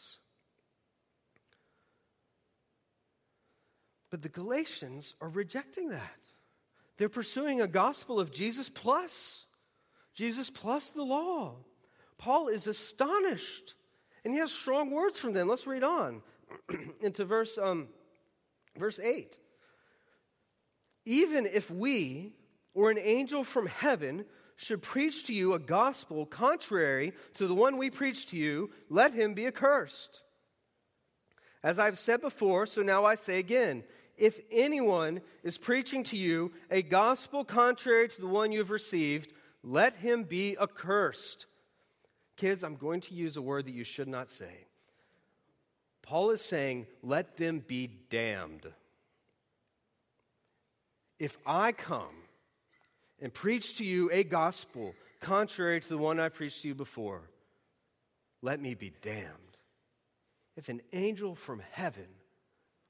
But 4.10 4.24
the 4.24 4.30
Galatians 4.30 5.14
are 5.22 5.30
rejecting 5.30 5.90
that. 5.90 6.23
They're 6.97 7.10
pursuing 7.10 7.62
a 7.62 7.67
gospel 7.67 8.19
of 8.19 8.32
Jesus 8.32 8.69
plus, 8.69 9.45
Jesus 10.13 10.49
plus 10.49 10.89
the 10.89 11.03
law. 11.03 11.56
Paul 12.17 12.47
is 12.47 12.67
astonished, 12.67 13.73
and 14.23 14.34
he 14.34 14.39
has 14.39 14.51
strong 14.51 14.91
words 14.91 15.17
from 15.17 15.34
them. 15.34 15.47
Let's 15.47 15.67
read 15.67 15.84
on 15.84 16.21
into 17.01 17.25
verse, 17.25 17.58
um, 17.58 17.88
verse 18.77 18.99
8. 18.99 19.38
Even 21.06 21.45
if 21.45 21.69
we 21.69 22.34
or 22.73 22.91
an 22.91 22.99
angel 22.99 23.43
from 23.43 23.65
heaven 23.65 24.25
should 24.56 24.82
preach 24.82 25.25
to 25.25 25.34
you 25.34 25.53
a 25.53 25.60
gospel 25.60 26.25
contrary 26.25 27.13
to 27.34 27.47
the 27.47 27.56
one 27.56 27.77
we 27.77 27.89
preach 27.89 28.27
to 28.27 28.38
you, 28.38 28.71
let 28.89 29.13
him 29.13 29.34
be 29.34 29.47
accursed. 29.47 30.21
As 31.63 31.79
I've 31.79 31.99
said 31.99 32.21
before, 32.21 32.65
so 32.65 32.82
now 32.82 33.06
I 33.06 33.15
say 33.15 33.39
again 33.39 33.84
if 34.17 34.39
anyone 34.52 35.21
is 35.43 35.58
preaching 35.58 36.04
to 36.06 36.17
you 36.17 36.52
a 36.69 36.82
gospel 36.82 37.43
contrary 37.43 38.10
to 38.10 38.21
the 38.21 38.28
one 38.28 38.52
you've 38.52 38.69
received, 38.69 39.34
let 39.63 39.95
him 39.95 40.23
be 40.23 40.58
accursed. 40.60 41.45
Kids, 42.38 42.63
I'm 42.63 42.76
going 42.76 43.02
to 43.02 43.13
use 43.13 43.38
a 43.38 43.41
word 43.41 43.65
that 43.65 43.73
you 43.73 43.84
should 43.84 44.08
not 44.08 44.30
say. 44.30 44.67
Paul 46.02 46.32
is 46.32 46.41
saying, 46.41 46.88
let 47.02 47.38
them 47.38 47.63
be 47.65 47.89
damned. 48.10 48.67
If 51.17 51.38
I 51.45 51.71
come 51.71 52.15
and 53.21 53.34
preach 53.34 53.78
to 53.78 53.86
you 53.86 54.10
a 54.12 54.23
gospel 54.23 54.93
contrary 55.21 55.80
to 55.80 55.88
the 55.88 55.97
one 55.97 56.19
I 56.19 56.30
preached 56.30 56.63
to 56.63 56.67
you 56.67 56.76
before, 56.76 57.21
let 58.41 58.60
me 58.60 58.73
be 58.73 58.91
damned. 59.02 59.30
If 60.58 60.67
an 60.67 60.82
angel 60.91 61.34
from 61.34 61.62
heaven 61.71 62.08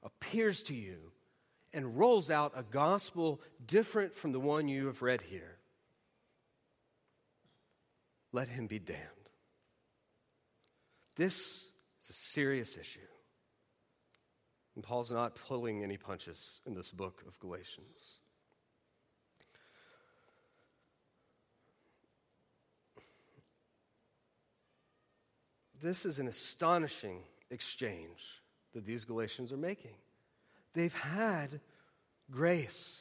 appears 0.02 0.64
to 0.64 0.74
you 0.74 1.12
and 1.74 1.98
rolls 1.98 2.30
out 2.30 2.52
a 2.56 2.62
gospel 2.62 3.40
different 3.66 4.16
from 4.16 4.32
the 4.32 4.40
one 4.40 4.68
you 4.68 4.86
have 4.86 5.02
read 5.02 5.20
here, 5.20 5.58
let 8.32 8.48
him 8.48 8.66
be 8.66 8.78
damned. 8.78 9.00
This 11.16 11.36
is 11.36 12.10
a 12.10 12.12
serious 12.12 12.76
issue. 12.76 13.00
And 14.74 14.82
Paul's 14.82 15.12
not 15.12 15.36
pulling 15.36 15.84
any 15.84 15.96
punches 15.96 16.60
in 16.66 16.74
this 16.74 16.90
book 16.90 17.22
of 17.28 17.38
Galatians. 17.38 18.18
This 25.80 26.06
is 26.06 26.18
an 26.18 26.28
astonishing 26.28 27.20
exchange 27.50 28.42
that 28.72 28.86
these 28.86 29.04
Galatians 29.04 29.52
are 29.52 29.56
making. 29.56 29.94
They've 30.74 30.94
had 30.94 31.60
grace, 32.30 33.00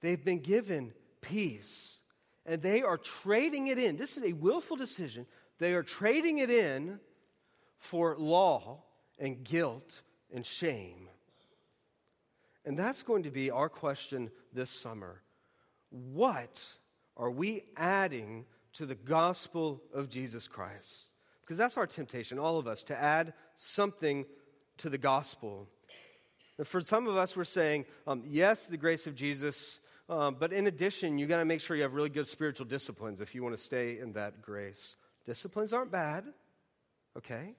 they've 0.00 0.22
been 0.22 0.40
given 0.40 0.92
peace, 1.20 1.98
and 2.46 2.62
they 2.62 2.82
are 2.82 2.96
trading 2.96 3.68
it 3.68 3.78
in. 3.78 3.96
This 3.96 4.16
is 4.16 4.24
a 4.24 4.32
willful 4.32 4.76
decision. 4.76 5.26
They 5.58 5.74
are 5.74 5.82
trading 5.82 6.38
it 6.38 6.50
in 6.50 6.98
for 7.78 8.16
law 8.16 8.82
and 9.18 9.44
guilt 9.44 10.00
and 10.32 10.44
shame. 10.44 11.08
And 12.64 12.78
that's 12.78 13.02
going 13.02 13.24
to 13.24 13.30
be 13.30 13.50
our 13.50 13.68
question 13.68 14.30
this 14.52 14.70
summer. 14.70 15.22
What 15.90 16.62
are 17.16 17.30
we 17.30 17.64
adding 17.76 18.46
to 18.74 18.86
the 18.86 18.94
gospel 18.94 19.82
of 19.92 20.08
Jesus 20.08 20.48
Christ? 20.48 21.04
Because 21.42 21.56
that's 21.56 21.76
our 21.76 21.86
temptation, 21.86 22.38
all 22.38 22.58
of 22.58 22.66
us, 22.66 22.82
to 22.84 23.00
add 23.00 23.34
something 23.56 24.24
to 24.78 24.88
the 24.88 24.98
gospel. 24.98 25.68
For 26.64 26.80
some 26.80 27.06
of 27.06 27.16
us, 27.16 27.36
we're 27.36 27.44
saying, 27.44 27.86
um, 28.06 28.22
yes, 28.26 28.66
the 28.66 28.76
grace 28.76 29.06
of 29.06 29.14
Jesus, 29.14 29.80
um, 30.08 30.36
but 30.38 30.52
in 30.52 30.66
addition, 30.66 31.18
you 31.18 31.26
got 31.26 31.38
to 31.38 31.44
make 31.44 31.60
sure 31.60 31.76
you 31.76 31.82
have 31.82 31.94
really 31.94 32.10
good 32.10 32.26
spiritual 32.26 32.66
disciplines 32.66 33.20
if 33.20 33.34
you 33.34 33.42
want 33.42 33.56
to 33.56 33.62
stay 33.62 33.98
in 33.98 34.12
that 34.14 34.42
grace. 34.42 34.96
Disciplines 35.24 35.72
aren't 35.72 35.92
bad, 35.92 36.24
okay? 37.16 37.54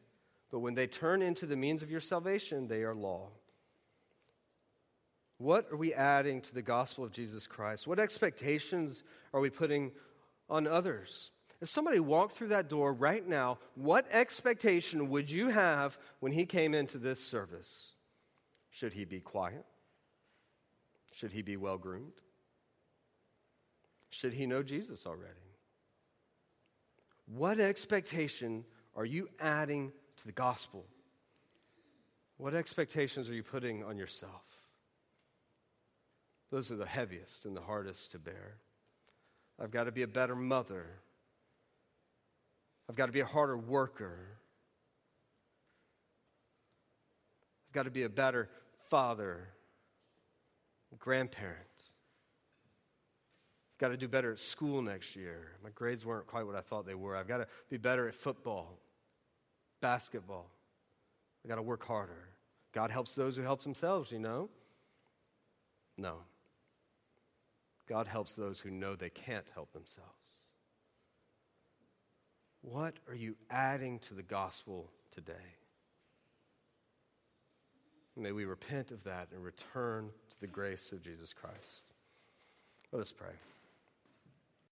But 0.52 0.60
when 0.60 0.76
they 0.76 0.88
turn 0.88 1.22
into 1.22 1.46
the 1.46 1.56
means 1.56 1.82
of 1.82 1.90
your 1.90 2.02
salvation, 2.02 2.68
they 2.68 2.84
are 2.84 2.94
law. 2.94 3.30
What 5.38 5.72
are 5.72 5.78
we 5.78 5.94
adding 5.94 6.42
to 6.42 6.54
the 6.54 6.62
gospel 6.62 7.04
of 7.04 7.12
Jesus 7.12 7.48
Christ? 7.48 7.88
What 7.88 8.00
expectations 8.00 9.04
are 9.34 9.40
we 9.40 9.50
putting 9.50 9.92
on 10.50 10.68
others? 10.68 11.32
If 11.62 11.70
somebody 11.70 12.00
walked 12.00 12.34
through 12.34 12.50
that 12.50 12.70
door 12.70 12.94
right 12.94 13.26
now, 13.26 13.60
what 13.76 14.06
expectation 14.12 15.10
would 15.10 15.32
you 15.32 15.48
have 15.48 15.98
when 16.20 16.32
he 16.32 16.46
came 16.46 16.74
into 16.76 16.98
this 16.98 17.24
service? 17.24 17.91
Should 18.72 18.94
he 18.94 19.06
be 19.06 19.20
quiet? 19.20 19.66
Should 21.12 21.32
he 21.32 21.42
be 21.42 21.58
well 21.58 21.78
groomed? 21.78 22.14
Should 24.10 24.34
he 24.34 24.46
know 24.46 24.64
Jesus 24.64 25.06
already? 25.06 25.52
What 27.28 27.60
expectation 27.60 28.66
are 28.96 29.06
you 29.06 29.30
adding 29.40 29.92
to 30.18 30.26
the 30.26 30.32
gospel? 30.32 30.86
What 32.38 32.56
expectations 32.56 33.30
are 33.30 33.34
you 33.34 33.44
putting 33.44 33.84
on 33.84 33.98
yourself? 33.98 34.44
Those 36.50 36.72
are 36.72 36.76
the 36.76 36.86
heaviest 36.86 37.46
and 37.46 37.56
the 37.56 37.62
hardest 37.62 38.12
to 38.14 38.20
bear. 38.20 38.58
I've 39.62 39.72
got 39.72 39.84
to 39.86 39.92
be 39.92 40.02
a 40.02 40.08
better 40.08 40.36
mother. 40.36 40.88
I've 42.90 42.96
got 42.96 43.06
to 43.06 43.12
be 43.12 43.22
a 43.22 43.26
harder 43.26 43.58
worker. 43.58 44.18
I've 47.72 47.76
got 47.76 47.84
to 47.84 47.92
be 47.92 48.04
a 48.04 48.10
better 48.10 48.50
father, 48.90 49.48
grandparent. 51.00 51.58
I've 53.76 53.80
got 53.80 53.88
to 53.88 53.98
do 53.98 54.10
better 54.10 54.34
at 54.34 54.40
school 54.40 54.82
next 54.82 55.16
year. 55.16 55.54
My 55.64 55.70
grades 55.70 56.06
weren't 56.06 56.28
quite 56.28 56.46
what 56.46 56.58
I 56.58 56.60
thought 56.60 56.86
they 56.86 56.96
were. 56.96 57.16
I've 57.16 57.30
got 57.30 57.38
to 57.38 57.48
be 57.70 57.78
better 57.78 58.10
at 58.10 58.16
football, 58.16 58.78
basketball. 59.80 60.52
I've 61.46 61.50
got 61.50 61.56
to 61.56 61.62
work 61.62 61.88
harder. 61.88 62.28
God 62.74 62.92
helps 62.92 63.16
those 63.16 63.38
who 63.38 63.42
help 63.42 63.64
themselves, 63.64 64.12
you 64.12 64.20
know? 64.20 64.50
No. 65.98 66.18
God 67.88 68.06
helps 68.06 68.36
those 68.36 68.60
who 68.60 68.70
know 68.70 68.98
they 68.98 69.10
can't 69.10 69.46
help 69.54 69.72
themselves. 69.72 70.10
What 72.64 72.96
are 73.08 73.16
you 73.16 73.38
adding 73.50 74.00
to 74.00 74.14
the 74.14 74.24
gospel 74.24 74.92
today? 75.10 75.61
May 78.18 78.32
we 78.32 78.46
repent 78.46 78.92
of 78.92 79.04
that 79.06 79.30
and 79.34 79.44
return 79.44 80.10
to 80.30 80.40
the 80.40 80.48
grace 80.48 80.92
of 80.92 81.02
Jesus 81.02 81.34
Christ. 81.34 81.84
Let 82.92 83.02
us 83.02 83.12
pray. 83.12 83.34